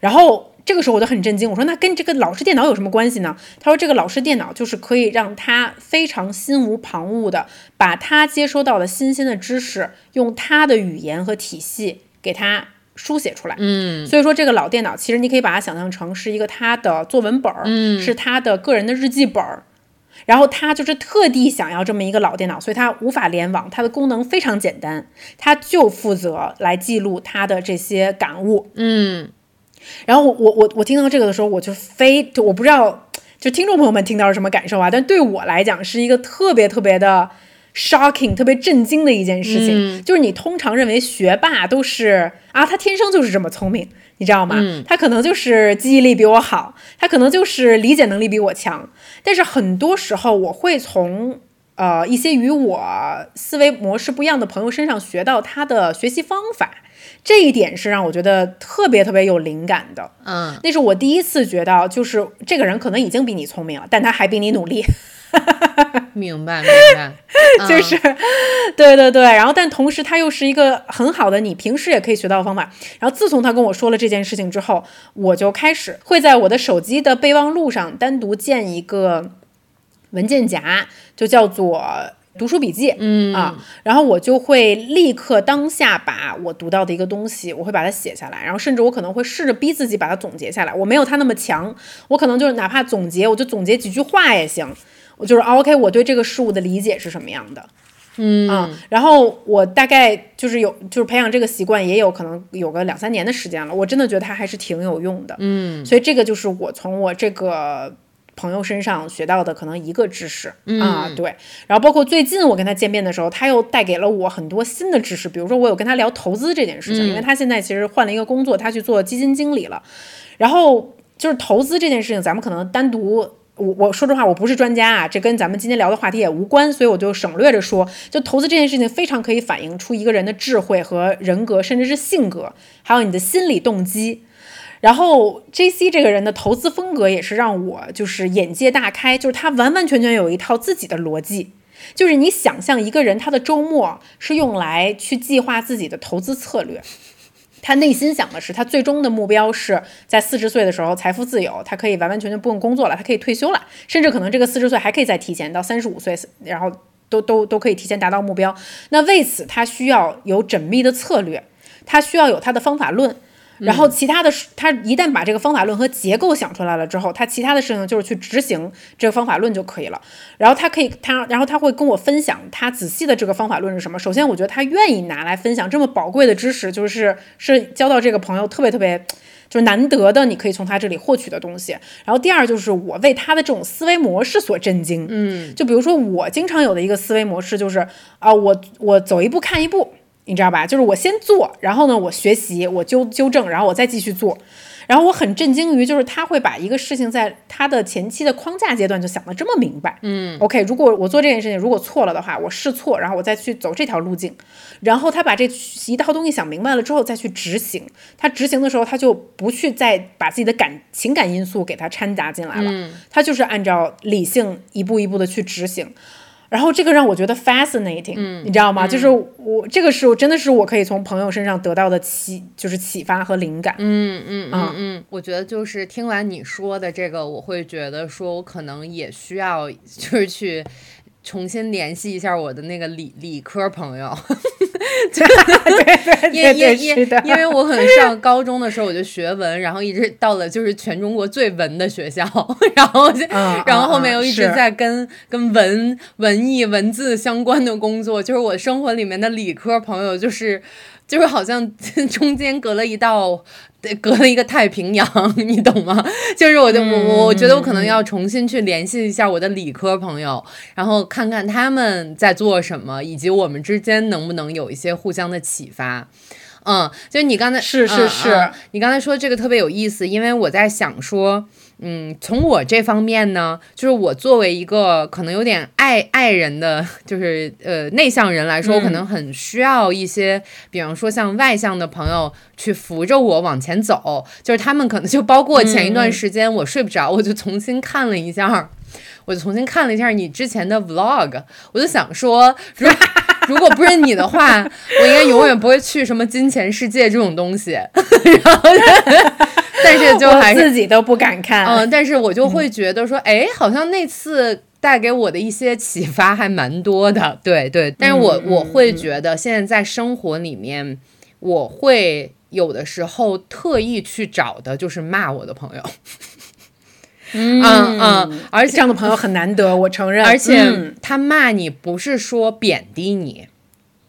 [0.00, 0.53] 然后。
[0.64, 3.36] 这个时候我就很震惊，我说那跟这个老式电脑有什么关系呢？
[3.60, 7.46] 他说这个老式电脑就是可以让他非常心无旁骛的
[7.76, 13.56] 把他接收到的新鲜的知识，用他的语言和体系给他书写出来。
[13.58, 19.64] 嗯，所以说这个老电脑其实你可以把它想象成是一个他的作文本儿，嗯，是他的个人的日记本儿。
[20.26, 28.70] 然后他就是特地想要这么一个老电脑，所以它无法联网，它的功能非常简单，他就负责来记录他的这些感悟。
[28.76, 29.30] 嗯。
[30.06, 34.90] 然后我我我我听到这个的时候，我就非就我不知道，就听众朋友们听到是什么感受啊？
[34.90, 37.28] 但对我来讲是一个特别特别的
[37.74, 40.02] shocking、特别震惊的一件事情。
[40.04, 44.56] 就是你通常认为学霸都是啊，他天生就是这么聪明，你知道吗？
[44.86, 48.88] 他可能就是记忆力比我好，他可能就是理解能力比我强。
[49.22, 51.40] 但是很多时候，我会从
[51.74, 56.70] 呃一些与我思维模式不一样的朋友身上学到他的学习方法。
[57.24, 64.84] 这一点是让我觉得特别特别有灵感的，嗯，那是我第一次觉得，就是这个人可能已经比你聪明了，但他还比你努力。
[66.12, 67.12] 明白，明白，
[67.66, 67.98] 就是，
[68.76, 69.22] 对对对。
[69.22, 72.70] 然后，但同时他又是一个很好的你平时也可以学到的方法。
[73.00, 74.84] 然后，自从他跟我说了这件事情之后，
[75.14, 79.32] 我就开始会在我的手机的备忘录上单独建一个
[80.10, 81.82] 文件夹，就叫做。
[82.36, 90.74] 读书笔记，嗯啊，然后我就会立刻当下把我读到的一个东西，我会把它写下来，然后甚至我可能会试着逼自己把它总结下来。
[90.74, 91.74] 我没有他那么强，
[92.08, 94.66] 我可能就是哪怕总结，我就总结几句话也行。
[95.16, 97.64] 我就是 OK，我对这个事物的理解是什么样的，
[98.16, 103.72] 嗯啊，然后我大概就是有就是培养这个习惯，也有可能有个两三年的时间了。
[103.72, 107.94] 我真的觉得它还是挺有用的，嗯，所以这个就是我从我这个。
[108.36, 115.28] 朋友身上学到的可能一个知识啊，对，然后包括最近我跟他见面的时候，他又带给了我很多新的知识。
[115.28, 119.82] 比如说，我有跟他聊投资这件事情，因为他现在其实换了一个工作，他去做基金经理了。
[120.36, 127.88] 然后就是投资这件事情，咱们可能单独，我我说实话，我不是专家啊，这跟咱们今天聊的话题也无关，所以我就省略着说。
[128.10, 134.24] 就投资这件事情，非常可以反映出一个人的智慧和人格，甚至是性格，还有你的心理动机。
[134.84, 141.52] 然后 J C 这个人的投资风格也是让我就是眼界大开，就是他完完全全有一套自己的逻辑。
[141.94, 146.82] 就是你想象一个人他的周末是用来去计划自己的投资策略，
[147.62, 156.70] 他内心想的是他最终的目标是在四十岁的时候财富自由，他可以完完全全不用工作了，他可以退休了，甚至可能这个四十岁还可以再提前到三十五岁，然后
[157.08, 158.54] 都都都可以提前达到目标。
[158.90, 161.42] 那为此他需要有缜密的策略，
[161.86, 163.16] 他需要有他的方法论。
[163.58, 170.00] 然后其他的，他一旦把这个方法论和结构想出来了之后，他其他的事情就是去执行这个方法论就可以了。
[170.38, 173.98] 然后他可以，他然后他会跟我分享他仔细的这个方法论是什么。
[173.98, 178.98] 首先，我觉得他愿意拿来分享这么宝贵的知识，就是是交到这个朋友特别特别
[179.48, 181.72] 就是难得的，你可以从他这里获取的东西。
[182.04, 185.06] 然后第二就是我为他的这种思维模式所震惊。
[185.08, 187.86] 嗯，就比如说我经常有的一个思维模式就是
[188.18, 189.92] 啊，我我走一步看一步。
[190.26, 190.66] 你知道吧？
[190.66, 194.38] 就是我先做，然后呢，我学习，我纠纠正，然后我再继续做。
[194.86, 199.98] 然后我很震惊于，就是他会把一个事情在他的前期的框架阶段就想得这么明白。
[200.02, 204.36] 嗯，OK，如果我做这件事情，如果错了的话，我试错，然后我再去走这条路径。
[204.80, 205.48] 然后他把这
[205.86, 207.86] 一套东西想明白了之后再去执行。
[208.18, 212.70] 他执行的时候，他就不去再把自己的感情感因素给他掺杂进来了。
[212.70, 215.94] 嗯他就是按照理性一步一步的去执行。
[216.48, 218.86] 然后这个让我觉得 fascinating，嗯你知道吗？
[218.86, 223.74] 就是我这个是我真的是我可以从朋友身上得到的启，就是启发和灵感。
[223.78, 230.64] 嗯嗯嗯嗯，我觉得就是听完你说的这个，我会觉得说我可能也需要就是去
[231.24, 234.16] 重新联系一下我的那个理理科朋友。
[235.12, 235.24] 对
[236.04, 242.22] 对因因因因为我可能上高中的时候我就学文，然后一直到了就是全中国最文的学校，
[242.76, 250.60] 然后就、嗯然后后嗯面又一直在跟跟文文艺文字相关的工作，就是我生活里面的理科朋友，就是
[251.06, 251.70] 就是好像
[252.10, 253.44] 中间隔了一道。
[253.84, 256.02] 对隔了一个太平洋， 你懂吗？
[256.36, 260.42] 就是我就，我我我觉得我可能要重新去联系一下我的理科朋友，
[260.74, 266.08] 然后看看他们在做什么，以及我们之间能不能有一些互相的启发。
[266.66, 271.46] 嗯，就你刚才是是是嗯嗯你刚才说这个特别有意思，因为我在想说，
[271.80, 288.70] 嗯，从我这方面呢，就是我作为一个可能有点爱爱人的，就是呃内向人来说，我可能很需要一些，比方说像外向的朋友去扶着我往前走，就是他们可能就包括前一段时间我睡不着，我就重新看了一下。
[289.24, 292.88] 我就重新看了一下你之前的 vlog，我就想说，如
[293.48, 294.62] 如果不是你的话，
[295.00, 297.72] 我应该永远不会去什么金钱世界这种东西。
[298.44, 298.68] 然后，
[299.84, 301.66] 但是就还是自己都不敢看。
[301.66, 307.38] 嗯，但是我就会觉得说，哎，好像那次带给我的一些启发还蛮多的。
[307.44, 310.98] 对对，但是我我会觉得现在在生活里面，
[311.40, 315.82] 我会有的时候特意去找的就是骂我的朋友。
[317.36, 320.24] 嗯 嗯嗯，而且这样的朋友很难得，我承认。
[320.24, 323.48] 而且嗯他骂你不是说贬低你，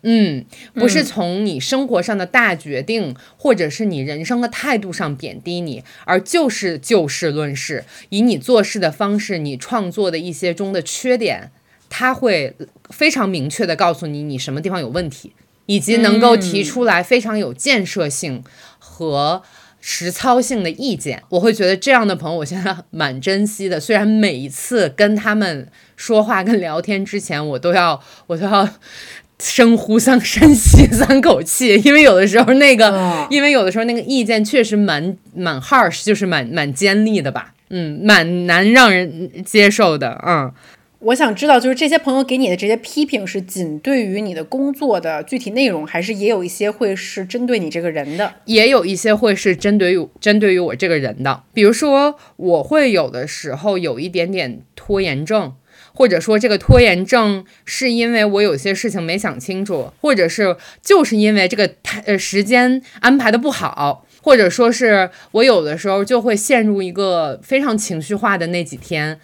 [0.08, 11.52] 嗯，不是从你生活上的大决定，或者是你人生的态度上贬低你，而就是就事论事，以你做事的方式，你创作的一些中的缺点，
[11.90, 12.56] 他会
[12.92, 15.34] 非常明确的告诉你你什么地方有问题，
[15.66, 18.44] 以及能够提出来非常有建设性
[18.78, 19.42] 和。
[19.88, 23.80] 实操性的意见，我会觉得这样的朋友，我现在蛮珍惜的。
[23.80, 28.68] 虽然每一次跟他们说话、跟聊天之前，我都要我都要
[29.40, 40.52] 深呼三深吸三口气，因为有的时候那个，哦因为有的时候那个意见确实蛮蛮 harsh，就是蛮蛮尖利的吧，嗯，蛮难让人接受的，嗯。
[41.00, 48.34] 我想知道，就是这些朋友给你的这些批评是仅对于你的工作的具体内容，还是也有一些会是针对你这个人的？
[48.46, 55.54] 也有一些会是针对于针对于我这个人的，比如说我会有的时候有一点点拖延症，
[55.96, 69.20] 或者说这个拖延症是因为我有些事情没想清楚，或者是就是因为这个太呃时间安排的不好，或者说是我有的时候就会陷入一个非常情绪化的那几天。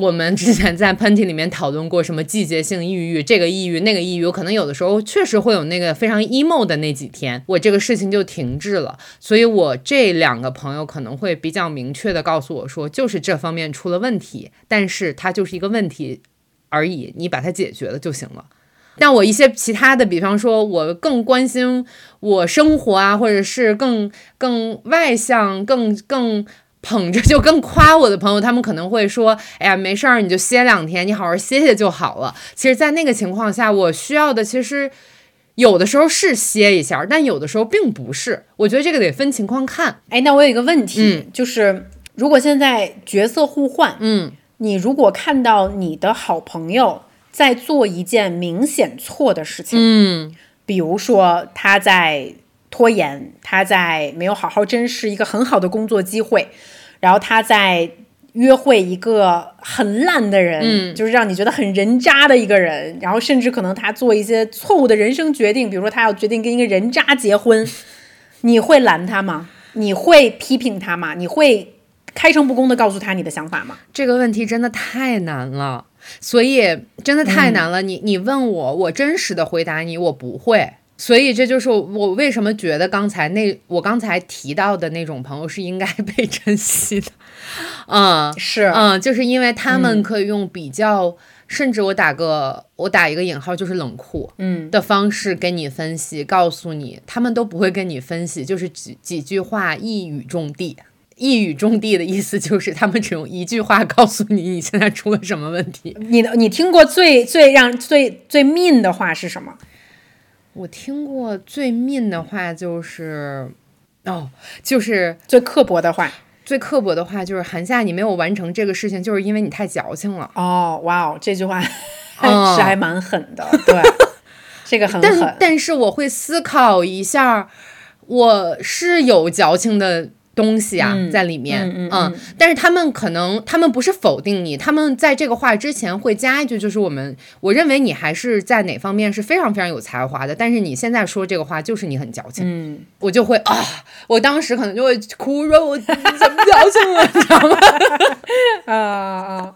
[0.00, 8.98] 我们之前在喷嚏里面讨论过什么季节性抑郁，这个抑郁那个抑郁，我可能有的时候确实会有那个非常 emo 的那几天，我这个事情就停滞了。
[9.20, 16.22] 所以我这两个朋友可能会比较明确的告诉我说，就是这方面出了问题，但是它就是一个问题
[16.70, 18.46] 而已，你把它解决了就行了。
[19.00, 21.86] 但我一些其他的，比方说，我更关心
[22.18, 26.44] 我生活啊，或者是更更外向、更更
[26.80, 34.90] 捧着就更夸我的朋友，他们可能会说：“哎呀，没事儿，你就歇两天，你好好歇歇就好了。”其实，在那个情况下，我需要的其实
[35.56, 38.44] 有的时候是歇一下，但有的时候并不是。
[38.56, 40.00] 我觉得这个得分情况看。
[40.08, 47.02] 哎，那我有一个问题，就是如果现在角色互换，嗯，你如果看到你的好朋友
[47.32, 52.34] 在做一件明显错的事情，嗯，比如说他在
[52.70, 56.48] 拖延，他在没有好好珍视一个很好的工作机会，
[57.00, 57.90] 然后他在
[58.34, 67.66] 约会一个很烂的人，嗯就是让你觉得很人渣的一个人，然后甚至可能他做一些错误的人生决定，比如说他要决定跟一个人渣结婚，
[68.42, 69.48] 你会拦他吗？
[69.72, 71.14] 你会批评他吗？
[71.14, 71.74] 你会
[72.14, 73.78] 开诚布公的告诉他你的想法吗？
[73.92, 75.86] 这个问题真的太难了，
[76.20, 77.82] 所以真的太难了。
[77.82, 80.74] 你你问我，我真实的回答你，我不会。
[81.00, 85.86] 所以这就是我为什么觉得刚才那我刚才提到的那种朋友是应该
[86.16, 87.06] 被珍惜的，
[87.86, 100.76] 嗯是嗯，就是因为他们可以用比较，甚至我打个我打一个引号，就是冷酷，嗯的方式跟你分析，告诉你，他们都不会跟你分析，就是几几句话一语中的。
[101.14, 105.96] 一语中的的意思就是他们只用一句话告诉你你现在出了什么问题。
[105.98, 109.52] 你的你听过最最让最最 mean 的话是什么？
[110.58, 113.48] 我听过最 mean 的话就是，
[114.04, 114.28] 哦，
[114.60, 116.10] 就是最刻薄的话？
[116.44, 120.28] 最刻薄的话就是韩夏，你没有完成这个事情，就是因为你太矫情了。
[120.34, 121.62] 哦，哇哦，这句话
[122.22, 123.80] 嗯是还蛮狠的，对，
[124.66, 125.36] 这个很但狠。
[125.38, 127.48] 但是我会思考一下，
[128.06, 143.56] 我是有矫情的东西啊、嗯在里面，嗯嗯但是他们可能他们不是否定你，他们在这个话之前会加一句，就是我们我认为你还是在哪方面是非常非常有才华的，但是你现在说这个话就是你很矫情，嗯，我就会啊，
[144.06, 147.58] 我当时可能就会哭说，我怎么矫情了，你知道吗？
[148.72, 149.54] 啊啊，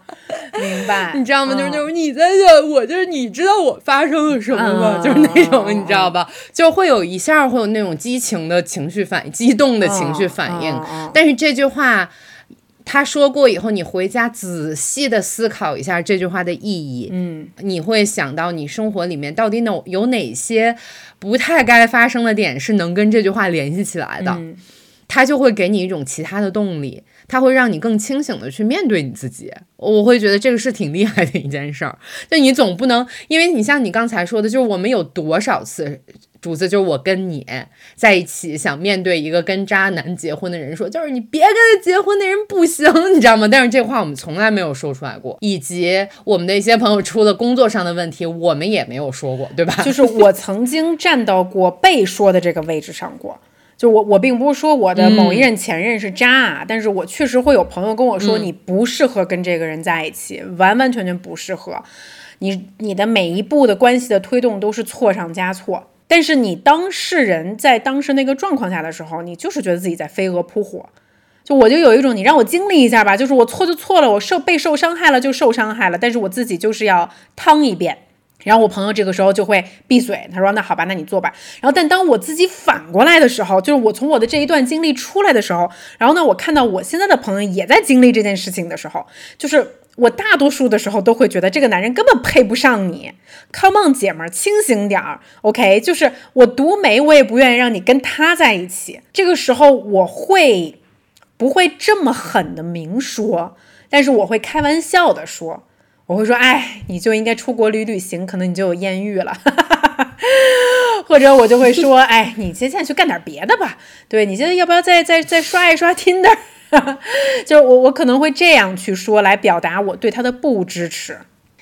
[0.59, 1.13] 明白。
[1.15, 1.53] 你知道吗？
[1.53, 4.95] 就是啊那种你在这，我就是你知道我发生了什么吗？
[4.97, 6.27] 嗯就是那种嗯你知道吧？
[6.51, 10.72] 就会有一下会有那种激情的情绪反应、激动的情绪反应。
[11.13, 12.09] 但是这句话
[12.85, 17.09] 他说过以后，你回家仔细的思考一下这句话的意义。
[17.11, 20.75] 嗯你会想到你生活里面到底有有哪些
[21.19, 24.31] 不太该发生的点是能跟这句话联系起来的。
[24.31, 24.55] 嗯
[25.05, 29.51] 它就会给你一种其他的动力，它会让你更清醒的去面对你自己。
[29.75, 31.95] 我会觉得这个是挺厉害的一件事儿。
[32.31, 36.01] 就你总不能，因为你像你刚才说的，就是我们有多少次。
[36.43, 37.47] 主子就是我跟你
[37.95, 42.85] 在一起，想面对一个跟渣男结婚的人说，就是你别跟他结婚，那人不行，
[43.15, 43.47] 你知道吗？
[43.47, 49.81] 但是这话我们从来没有说出来过，以及我们的一些朋友出了工作上的问题，我们也没有说过，对吧？
[49.85, 53.39] 就是我曾经站到过被说的这个位置上过。
[53.77, 61.81] 就我，我并不是说我的某一任前任是渣啊，但是我确实会有朋友跟我说，你不适合跟这个人在一起，完完全全不适合。
[62.39, 70.87] 你你的每一步的关系的推动都是错上加错，但是你当事人在当时那个状况下的时候，你就是觉得自己在飞蛾扑火。
[71.43, 77.97] 就我就有一种，你让我经历一下吧，就是我错就错了，我受被受伤害了就受伤害了，但是我自己就是要趟一遍。
[78.43, 89.07] 然后我朋友这个时候就会闭嘴，他说：“那好吧，那你做吧。”然后，但当我自己反过来的时候，就是我从我的这一段经历出来的时候，然后呢，我看到我现在的朋友也在经历这件事情的时候，
[89.39, 93.13] 就是我大多数的时候都会觉得这个男人根本配不上你。
[93.51, 95.79] Come on，姐们儿，清醒点儿，OK？
[95.79, 99.01] 就是我独美，我也不愿意让你跟他在一起。
[99.11, 100.79] 这个时候我会
[101.37, 103.55] 不会这么狠的明说，
[103.89, 105.63] 但是我会开玩笑的说。
[106.07, 109.33] 我会说，哎，你就应该出国旅旅行，可能你就有艳遇了，
[111.07, 113.77] 或者我就会说，哎，你现在去干点别的吧，
[114.09, 116.37] 对你现在要不要再再再刷一刷 Tinder？
[117.45, 121.17] 就是我我可能会这样去说，来表达我对他的不支持。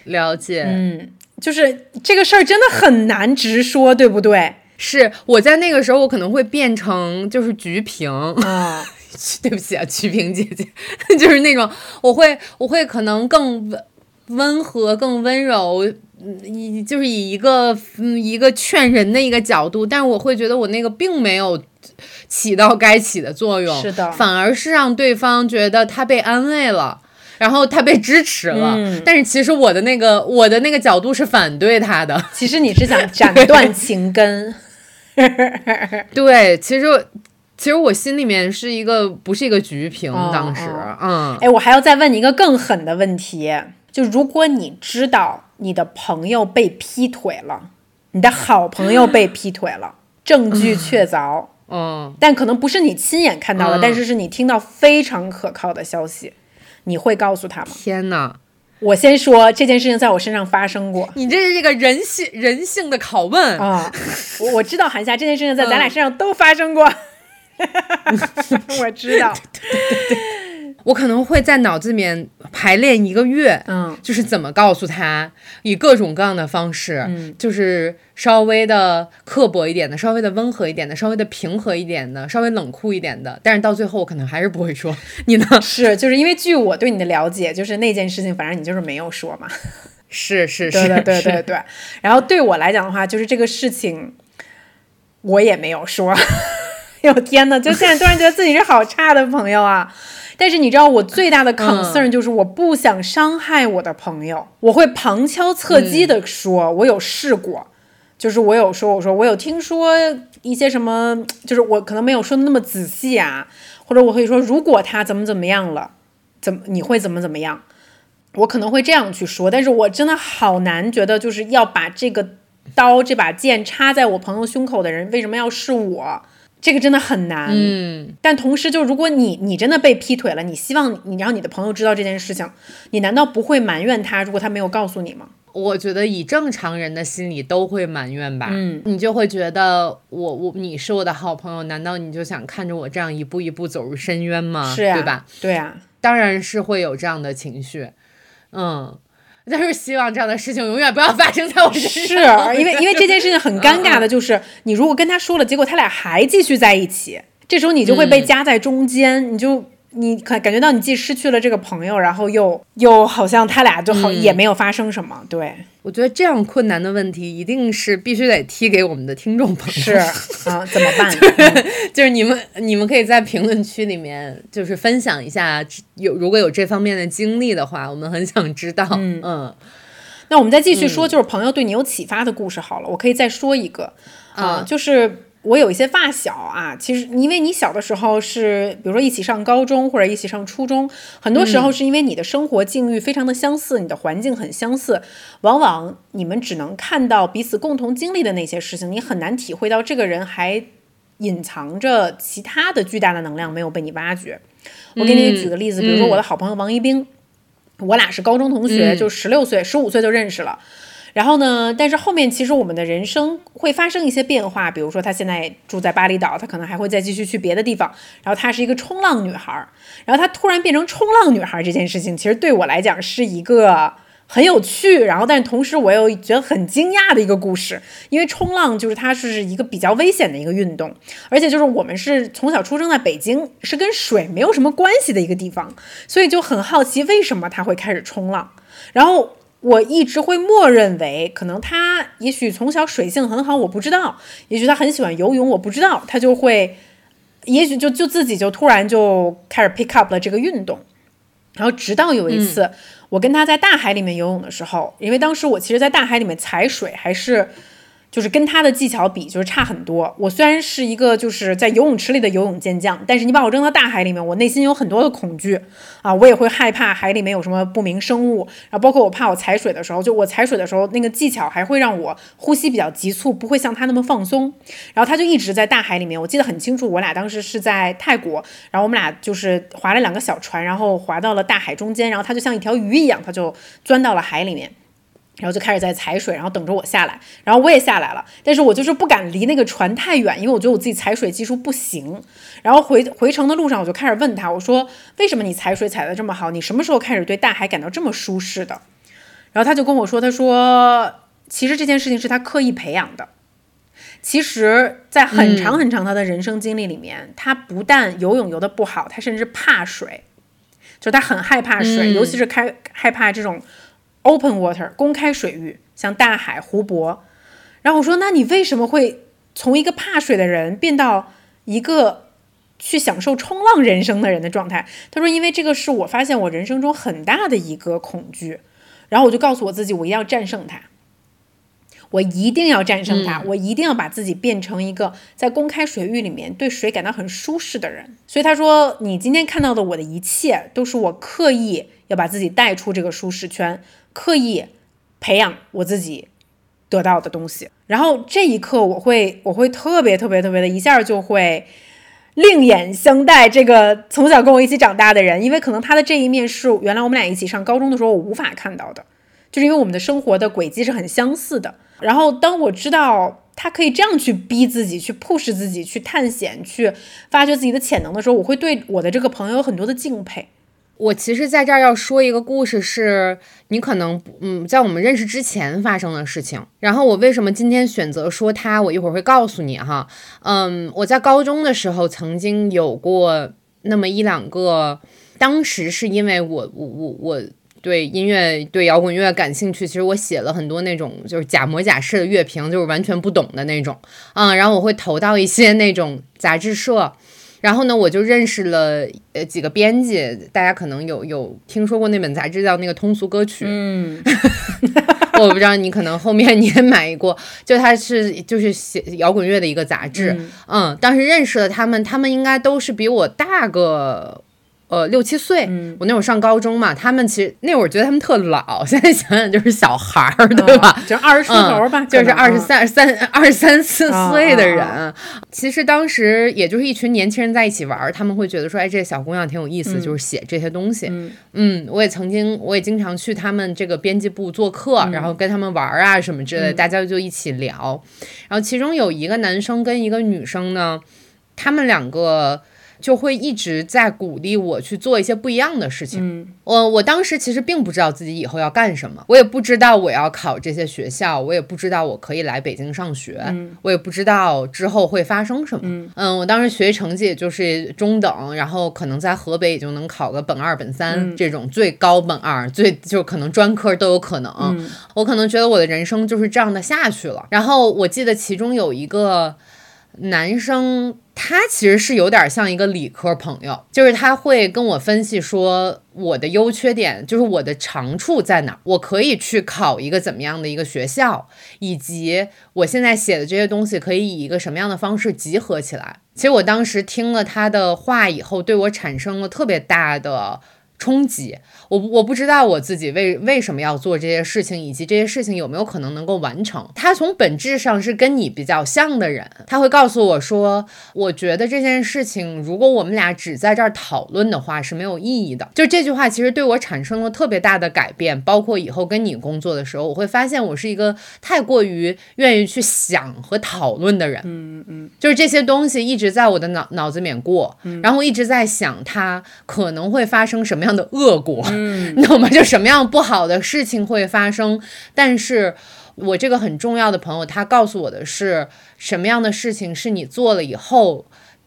[0.05, 4.55] 了解，嗯，就是这个事儿真的很难直说，对不对？
[4.77, 8.11] 是我在那个时候，我可能会变成就是菊萍。
[8.11, 8.83] 啊，
[9.43, 10.65] 对不起啊，曲萍姐姐，
[11.19, 11.69] 就是那种
[12.01, 13.83] 我会我会可能更温
[14.29, 15.95] 温和、更温柔，嗯，
[16.43, 21.61] 以就是以一个嗯一个劝人的一个角度，但是我会觉得我那个并没有
[22.27, 24.11] 起到该起的作用，是的。
[24.11, 26.99] 反而是让对方觉得他被安慰了。
[27.37, 29.01] 然后他被支持了，嗯。
[29.03, 34.53] 但是其实我的那个我的那个角度是反对他的，其实你是想斩断情根。
[36.13, 36.85] 对，其实
[37.57, 40.97] 其实我心里面是一个不是一个菊萍，哦当时，哦。
[41.01, 43.51] 嗯，哎，我还要再问你一个更狠的问题，
[43.91, 47.69] 就如果你知道你的朋友被劈腿了，
[48.11, 49.95] 你的好朋友被劈腿了，
[50.25, 53.79] 证据确凿，嗯，但可能不是你亲眼看到的，嗯。
[53.81, 56.33] 但是是你听到非常可靠的消息，
[56.85, 57.67] 你会告诉他吗？
[57.73, 58.33] 天呐，
[58.79, 61.07] 我先说这件事情在我身上发生过。
[61.13, 63.91] 你这是这个人性人性的拷问，啊，
[64.39, 66.91] 我我知道韩夏这件事情在咱俩身上都发生过，
[68.81, 69.31] 我知道，
[70.83, 75.31] 我可能会在脑子里面排练一个月，嗯就是怎么告诉他，
[75.63, 84.95] 以各种各样的方式，嗯就是稍微的刻薄一点的，稍微的温和一点的，稍微的平和一点的，稍微冷酷一点的，但是到最后我可能还是不会说。
[85.27, 85.45] 你呢？
[85.61, 89.47] 是就是因为据我对你的了解，就是那件事情，反正你就是没有说嘛，
[90.09, 91.57] 是是是，对对对对对。
[92.01, 94.13] 然后对我来讲的话，就是这个事情
[95.21, 96.15] 我也没有说。
[97.01, 99.91] 哟天呐，就现在突然觉得自己是好差的朋友啊！
[100.41, 107.67] 但是你知道，我最大的 concern 就是我不想伤害我的朋友，我会旁敲侧击的说，我有试过，
[108.17, 109.93] 就是我有说，我说我有听说
[110.41, 113.47] 一些什么，就是我可能没有说的那么仔细啊，
[113.85, 115.91] 或者我会说，如果他怎么怎么样了，
[116.41, 117.61] 怎么你会怎么怎么样？
[118.33, 122.29] 我可能会这样去说，但是我真的好难觉得就是要把这个
[122.73, 126.23] 刀这把剑插在我朋友胸口的人，为什么要是我？
[126.61, 127.49] 这个真的很难。
[127.51, 132.49] 嗯，但同时，就如果你你真的被劈腿了，你希望你让你的朋友知道这件事情，
[132.91, 134.23] 你难道不会埋怨他？
[134.23, 135.29] 如果他没有告诉你吗？
[135.53, 144.73] 我觉得以正常人的心理都会埋怨吧，嗯，你就会觉得我我你是我的好朋友，难道你就想看着我这样一步一步走入深渊吗？
[144.73, 145.25] 是呀、对吧？？
[145.41, 147.89] 对呀、当然是会有这样的情绪，
[148.51, 148.97] 嗯，
[149.51, 152.55] 但是希望这样的事情永远不要发生在我身是上。
[152.57, 159.63] 因为因为这件事情很尴尬的， 就是你如果跟他说了，结果他俩还继续在一起，这时候你就会被夹在中间，你就
[159.93, 169.73] 你感感觉到你既失去了这个朋友，然后又又好像他俩就好、也没有发生什么，对，我觉得这样困难的问题，一定是必须得踢给我们的听众朋友。
[169.73, 169.93] 是
[170.49, 171.11] 啊， 怎么办？
[171.37, 175.63] 嗯就是你们，你们可以在评论区里面就是分享一下，
[175.95, 178.87] 有如果有这方面的经历的话，我们很想知道。
[178.91, 179.53] 嗯
[180.29, 182.87] 那我们再继续说，就是朋友对你有启发的故事好了。
[182.87, 183.91] 我可以再说一个
[184.33, 190.89] 啊、嗯就是我有一些发小啊，其实因为你小的时候是，比如说一起上高中或者一起上初中，
[191.19, 195.01] 很多时候是因为你的生活境遇非常的相似，你的环境很相似，
[195.41, 200.63] 往往你们只能看到彼此共同经历的那些事情，你很难体会到这个人还
[201.17, 204.39] 隐藏着其他的巨大的能量没有被你挖掘。
[204.95, 207.07] 我给你举个例子，比如说我的好朋友王一冰。
[207.79, 210.59] 我俩是高中同学，就十六岁、十五岁就认识了。
[211.13, 217.91] 然后呢，但是后面其实我们的人生会发生一些变化，比如说她现在住在巴厘岛，她可能还会再继续去别的地方。
[218.23, 219.67] 然后她是一个冲浪女孩儿，
[220.05, 223.93] 然后她突然变成冲浪女孩儿这件事情，其实对我来讲是一个
[224.25, 230.95] 很有趣，然后但同时我又觉得很惊讶的一个故事，因为冲浪就是它是一个比较危险的一个运动，
[231.29, 235.75] 而且就是我们是从小出生在北京，是跟水没有什么关系的一个地方，
[236.07, 238.51] 所以就很好奇为什么他会开始冲浪，
[238.93, 239.35] 然后。
[239.61, 244.17] 我一直会默认为，可能他也许从小水性很好，我不知道；
[244.49, 246.77] 也许他很喜欢游泳，我不知道，他就会，
[247.45, 250.79] 也许就就自己就突然就开始 pick up 了这个运动。
[251.53, 252.69] 然后直到有一次，
[253.09, 257.49] 我跟他在大海里面游泳的时候，因为当时我其实，在大海里面踩水还是。
[258.11, 260.13] 就是跟他的技巧比，就是差很多。
[260.19, 265.57] 我虽然是一个就是在游泳池里的游泳健将，但是你把我扔到大海里面，我内心有很多的恐惧
[266.01, 274.53] 啊，我也会害怕海里面有什么不明生物，然后包括我怕我踩水的时候，就我踩水的时候那个技巧还会让我呼吸比较急促，不会像他那么放松。
[274.93, 283.53] 然后他就一直在大海里面，我记得很清楚，我俩当时是在泰国，然后我们俩就是划了两个小船，然后划到了大海中间，然后他就像一条鱼一样，他就
[283.85, 284.69] 钻到了海里面。
[285.41, 292.21] 然后就开始在踩水，然后等着我下来，然后我也下来了，但是我就是不敢离那个船太远，因为我觉得我自己踩水技术不行。
[292.61, 294.87] 然后回回程的路上，我就开始问他，我说
[295.17, 296.51] 为什么你踩水踩得这么好？
[296.51, 298.79] 你什么时候开始对大海感到这么舒适的？
[299.51, 301.11] 然后他就跟我说，他说
[301.49, 303.27] 其实这件事情是他刻意培养的。
[304.21, 310.23] 其实，在很长很长他的人生经历里面，他不但游泳游得不好，他甚至怕水，
[310.99, 313.59] 就他很害怕水，尤其是开害怕这种。
[314.23, 317.23] Open water 公开水域，像大海、湖泊。
[317.81, 319.21] 然后我说：“那你为什么会
[319.55, 321.33] 从一个怕水的人变到
[321.65, 322.27] 一个
[322.77, 328.59] 去享受冲浪人生的人的状态？”他说：“因为这个是我发现我人生中很大的一个恐惧。”
[329.09, 330.83] 然后我就告诉我自己，我一定要战胜它，
[332.11, 338.15] 我一定要战胜它，我一定要把自己变成一个在公开水域里面对水感到很舒适的人。
[338.27, 343.81] 所以他说：“你今天看到的我的一切，都是我刻意要把自己带出这个舒适圈。”
[344.13, 344.65] 刻意
[345.19, 346.27] 培养我自己
[346.89, 351.65] 得到的东西，然后这一刻我会我会特别特别特别的一下就会
[352.33, 359.05] 另眼相待这个从小跟我一起长大的人，因为可能他的这一面是原来我们俩一起上高中的时候我无法看到的，
[359.51, 361.75] 就是因为我们的生活的轨迹是很相似的。
[361.99, 366.91] 然后当我知道他可以这样去逼自己、去 push 自己、去探险、去
[367.29, 370.47] 发掘自己的潜能的时候，我会对我的这个朋友有很多的敬佩。
[371.01, 373.39] 我其实在这儿要说一个故事，是
[373.69, 376.63] 你可能嗯，在我们认识之前发生的事情。
[376.79, 380.07] 然后我为什么今天选择说他，我一会儿会告诉你哈。
[380.43, 384.99] 嗯，我在高中的时候曾经有过那么一两个，
[385.39, 387.41] 当时是因为我我我我
[387.81, 393.97] 对音乐对摇滚乐感兴趣，其实我写了很多那种就是假模假式的乐评，就是完全不懂的那种。
[394.35, 397.11] 嗯，然后我会投到一些那种杂志社。
[397.61, 404.21] 然后呢，我就认识了呃几个编辑，大家可能有有听说过那本杂志叫那个通俗歌曲，嗯，
[405.39, 410.37] 我不知道你可能后面你也买过，就它是就是写摇滚乐的一个杂志，
[410.67, 414.43] 嗯，当时认识了他们，他们应该都是比我大个。
[414.91, 415.63] 呃，六七岁，
[415.99, 421.01] 我那会儿上高中嘛，他们其实那会儿觉得他们特老， 现在想想就是小孩儿，对吧？
[421.07, 425.13] 就二十出头吧，就是二十三三二十三四岁的人。
[425.49, 431.09] 其实当时也就是一群年轻人在一起玩，他们会觉得说，哎，这小姑娘挺有意思，就是写这些东西。
[431.53, 438.03] 嗯，我也曾经，我也经常去他们这个编辑部做客，然后跟他们玩啊什么之类的，大家就一起聊。
[438.49, 440.99] 然后其中有一个男生跟一个女生呢，
[441.55, 442.63] 他们两个。
[443.01, 446.19] 就会一直在鼓励我去做一些不一样的事情。
[446.21, 453.43] 嗯，我我当时其实并不知道自己以后要干什么，我也不知道我要考这些学校，我也不知道我可以来北京上学，
[453.81, 456.09] 我也不知道之后会发生什么。
[456.15, 464.51] 嗯，我当时学习成绩也就是中等，然后可能在河北也就能考个本二、本三这种最高本二，最就可能专科都有可能。
[465.15, 467.47] 我可能觉得我的人生就是这样的下去了。
[467.49, 469.55] 然后我记得其中有一个
[470.19, 471.17] 男生。
[471.33, 481.47] 他其实是有点像一个理科朋友，就是他会跟我分析说我的优缺点，就是我的长处在哪，我可以去考一个怎么样的一个学校，
[481.79, 486.17] 以及我现在写的这些东西可以以一个什么样的方式集合起来。
[486.35, 490.59] 其实我当时听了他的话以后，对我产生了特别大的。
[491.01, 491.57] 冲击
[491.91, 496.87] 我，我不知道我自己为为什么要做这些事情，以及这些事情有没有可能能够完成。
[496.95, 505.67] 他从本质上是跟你比较像的人，他会告诉我说，我觉得这件事情如果我们俩只在这儿讨论的话是没有意义的。
[505.75, 514.41] 就这句话其实对我产生了特别大的改变，包括以后跟你工作的时候，我会发现我是一个太过于愿意去想和讨论的人。
[514.45, 520.91] 嗯嗯，就是这些东西一直在我的脑脑子里面过，然后一直在想它可能会发生什么样。
[520.91, 521.63] 的恶果，
[522.15, 522.49] 你懂吗？
[522.49, 524.81] 就什么样不好的事情会发生？
[525.13, 525.75] 但是
[526.15, 528.67] 我这个很重要的朋友，他告诉我的是，
[528.97, 531.25] 什么样的事情是你做了以后，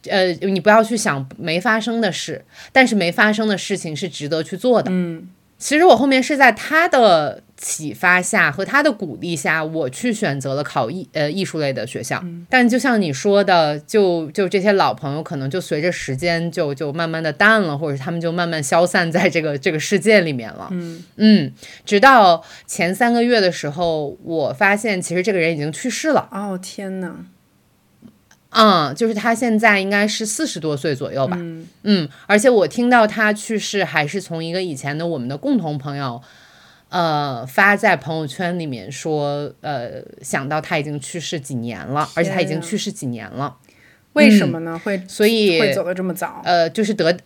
[0.09, 4.91] 呃，你不要去想没发生的事，但是没发生的事情是值得去做的。
[4.91, 5.29] 嗯。
[5.65, 12.23] 其实我后面是在他的启发下和他的鼓励下，我去选择了考艺呃艺术类的学校。
[12.51, 20.69] 但就像你说的，就就这些老朋友可能就随着时间就就慢慢的淡了，或者他们就慢慢消散在这个这个世界里面了。
[20.71, 21.51] 嗯嗯，
[21.87, 26.29] 直到前三个月的时候，我发现其实这个人已经去世了。
[26.31, 27.15] 哦天呐！
[28.55, 31.37] 嗯，就是他现在应该是四十多岁左右吧。
[31.83, 36.23] 嗯，而且我听到他去世，还是从一个以前的我们的共同朋友，
[36.89, 43.57] 呃，发在朋友圈里面说，呃，想到他已经去世几年了，而且他已经去世几年了。
[44.13, 44.81] 为什么呢？
[44.85, 46.41] 会所以会走的这么早？
[46.45, 47.17] 呃，就是得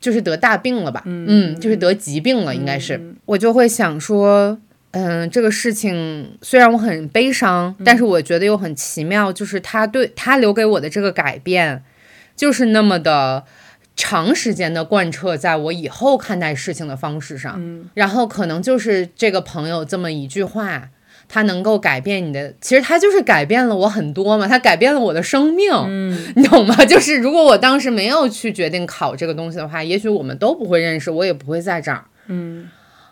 [0.00, 1.02] 就是得大病了吧？
[1.04, 3.14] 嗯，就是得疾病了，应该是。
[3.24, 4.58] 我就会想说。
[4.92, 11.84] 嗯，这个事情虽然我很悲伤，但是我觉得又很奇妙，就是他对他留给我的这个改变，
[12.34, 13.44] 就是那么的
[13.94, 17.54] 长时间的贯彻在我以后看待事情的方式上。
[17.58, 20.88] 嗯，然后可能就是这个朋友这么一句话，
[21.28, 25.70] 他能够改变你的，其实他就是改变了我很多嘛，他改变了我的生命。
[25.72, 26.74] 嗯，你懂吗？
[26.84, 32.06] 就是如果我当时没有去决定考这个东西的话，也许我们都不会认识，我也不会在这儿。
[32.26, 32.68] 嗯。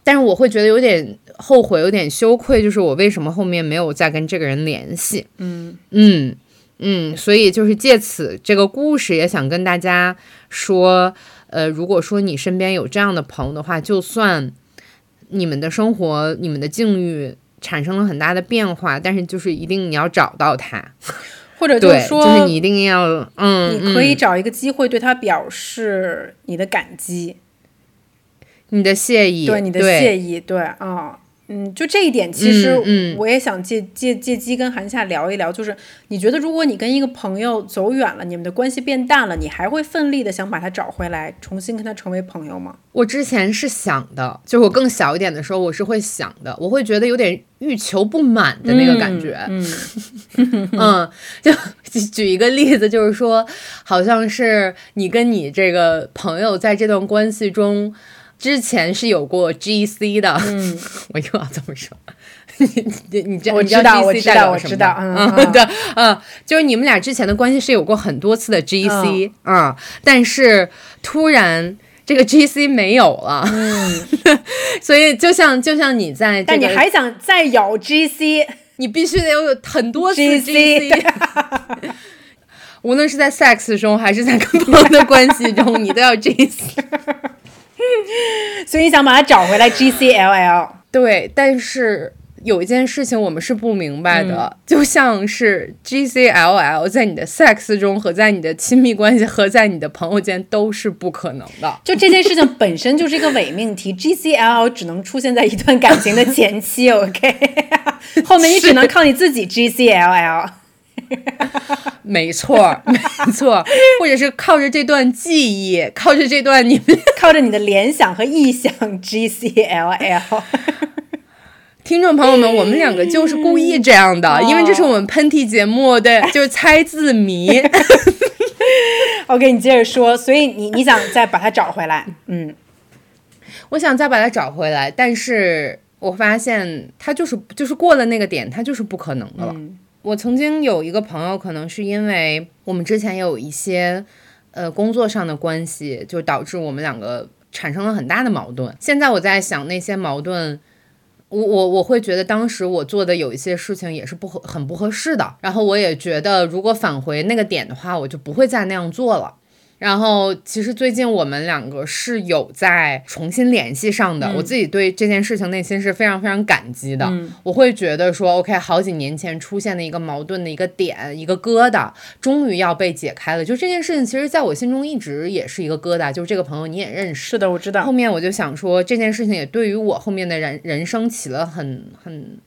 [0.09, 5.27] 但是我会觉得有点后悔，有点羞愧，就是我为什么后面没有再跟这个人联系？
[5.37, 6.35] 嗯嗯
[6.79, 10.17] 嗯，所以就是借此这个故事，也想跟大家
[10.49, 11.13] 说，
[11.49, 14.51] 呃，如果说你身边有这样的朋友的话，就算
[15.29, 20.95] 你们的生活、你们的境遇产生了很大的变化，但是就是一定你要找到他，
[21.59, 27.37] 或者就是说，就是你一定要，嗯，你可以找一个机会对他表示你的感激。
[28.71, 35.75] 你的谢意，对你的谢意，对啊，嗯，就这一点，其实我也想借借借机跟韩夏聊一聊，就是
[36.09, 42.77] 你觉得如果你跟一个朋友走远了，你们的关系变淡了，你还会奋力的想把他找回来，重新跟他成为朋友吗？
[42.93, 49.39] 我之前是想的，就是我更小一点的时候，我是会想的，我会觉得有点欲求不满的那个感觉。
[49.49, 51.11] 嗯，嗯，
[51.41, 51.51] 就
[52.13, 53.47] 举一个例子，就是说，
[53.85, 57.95] 好像是你跟你这个朋友在这段关系中，
[58.39, 60.41] 之前是有过 GC 的。
[60.47, 60.79] 嗯，
[61.15, 61.97] 我又要这么说。
[62.59, 62.67] 你
[63.11, 65.63] 你你知你我知道，我知道，我知道，嗯， 对，
[65.95, 69.73] 嗯，就是你们俩之前的关系是有过很多次的 GC 嗯、
[70.03, 70.69] 但是
[71.01, 74.09] 突然这个 GC 没有了，嗯，
[74.83, 78.45] 所以就像就像你在、这个，但你还想再咬 GC，
[78.77, 81.05] 你必须得有很多次 GC GC，
[82.83, 86.51] 无论是在 sex 中还是在跟朋友的关系中，你都要 GC。
[88.67, 90.69] 所以你想把它找回来 GCLL。
[90.91, 92.13] 对，但是
[92.45, 101.79] 有一件事情我们是不明白的，就像是 GCLL 在你的 sex 中和在你的亲密关系和在你的朋友间都是不可能的。
[101.85, 107.37] 就这件事情本身就是一个伪命题，G C L L 只能出现在一段感情的前期，OK，
[108.25, 110.49] 后面你只能靠你自己 GCLL。
[112.03, 112.99] 没错，没
[113.33, 113.65] 错，
[114.01, 120.43] 或者是靠着这段记忆，靠着这段你们 靠着你的联想和臆想 GCLL。
[121.85, 127.51] 听众朋友们，我们两个就是故意这样的，因为这是我们喷嚏节目对就是猜字谜。
[129.27, 132.55] OK，你接着说，所以你你想再把它找回来，嗯，
[133.71, 139.55] 我想再把它找回来，但是我发现它就是就是过了那个点，它就是不可能的了。
[140.09, 144.03] 我曾经有一个朋友，可能是因为我们之前有一些
[144.53, 148.75] 呃工作上的关系，就导致我们两个产生了很大的矛盾。
[148.81, 150.59] 现在我在想那些矛盾。
[151.31, 159.35] 我我我会觉得当时我做的有一些事情也是不合很不合适的，然后我也觉得如果返回那个点的话，我就不会再那样做了。
[159.79, 167.13] 然后其实最近我们两个是有在重新联系上的，我自己对这件事情内心是非常非常感激的。
[167.45, 173.45] 我会觉得说，OK，好几年前出现的一个矛盾的一个点，一个疙瘩，终于要被解开了。
[173.45, 176.11] 就这件事情，其实在我心中一直也是一个疙瘩。
[176.11, 177.93] 就是这个朋友你也认识，是的，我知道后。
[177.99, 182.39] 面我就想说，这件事情也对于我后面的人人生起了很很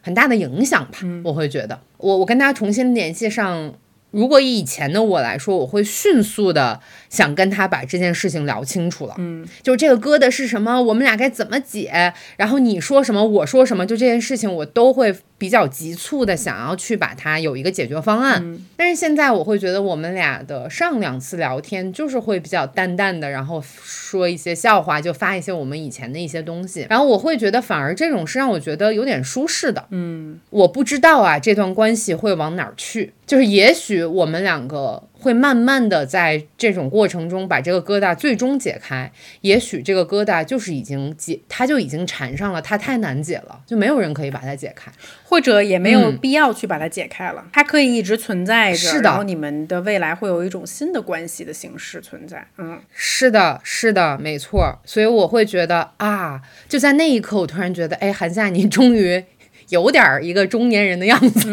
[0.00, 0.98] 很大的影响吧。
[1.22, 3.74] 我会觉得，我我跟他重新联系上，
[4.10, 6.80] 如果以以前的我来说，我会迅速的
[7.10, 9.14] 想跟他把这件事情聊清楚了。
[9.18, 18.58] 嗯，就是这个疙瘩是什么，我们俩该怎么解，然后你说什么，我说什么，就这件事情我都会比较急促的想要去把它有一个解决方案。
[18.76, 29.86] 但是现在我会觉得我们俩的上两次聊天就是会比较淡淡的，然后说一些笑话，就发一些我们以前的一些东西，然后我会觉得反而这种是让我觉得有点舒适的。
[29.90, 35.02] 嗯，我不知道啊，这段关系会往哪儿去，就是也许我们两个。
[35.20, 39.10] 会慢慢的在这种过程中把这个疙瘩最终解开，
[39.40, 44.90] 也许这个疙瘩就是已经解，它就已经缠上了，它太难解了，就没有人可以把它解开。
[45.24, 52.46] 或者也没有嗯必要去把它解开了，它可以一直存在着，是的然后你们的未来会有一种新的关系的形式存在。
[52.56, 54.78] 嗯，是的，是的，没错。
[54.84, 59.24] 所以我会觉得啊，就在那一刻，我突然觉得，哎，韩夏，你终于。
[59.70, 61.50] 有点儿一个中年人的样子，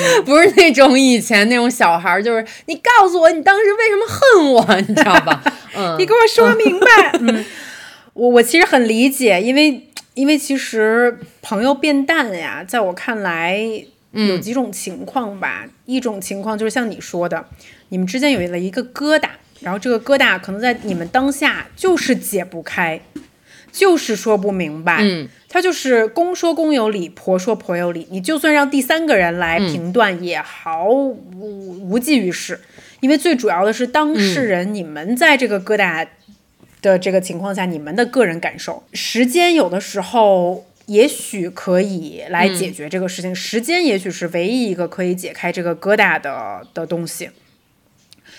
[0.24, 5.42] 不是那种以前那种小孩儿，就是你告诉我你当时为什么恨我，你知道吧？
[5.76, 6.86] 嗯，你给我说明白。
[7.20, 7.44] 嗯，
[8.14, 13.58] 我我其实很理解，因为因为其实朋友变淡呀，在我看来
[14.12, 15.64] 有几种情况吧。
[15.84, 17.44] 一种情况就是像你说的，
[17.88, 19.28] 你们之间有了一个疙瘩，
[19.60, 23.00] 然后这个疙瘩可能在你们当下就是解不开，
[23.70, 24.98] 就是说不明白。
[25.00, 28.06] 嗯，他就是公说公有理，婆说婆有理。
[28.10, 32.58] 你就算让第三个人来评断，也毫无无济于事。
[33.00, 36.06] 因为最主要的是当事人，你们在这个疙瘩
[36.80, 47.28] 的这个情况下，你们的个人感受，时间有的时候也许可以来解决这个事情，时间也许是唯一一个可以解开这个疙瘩的的东西。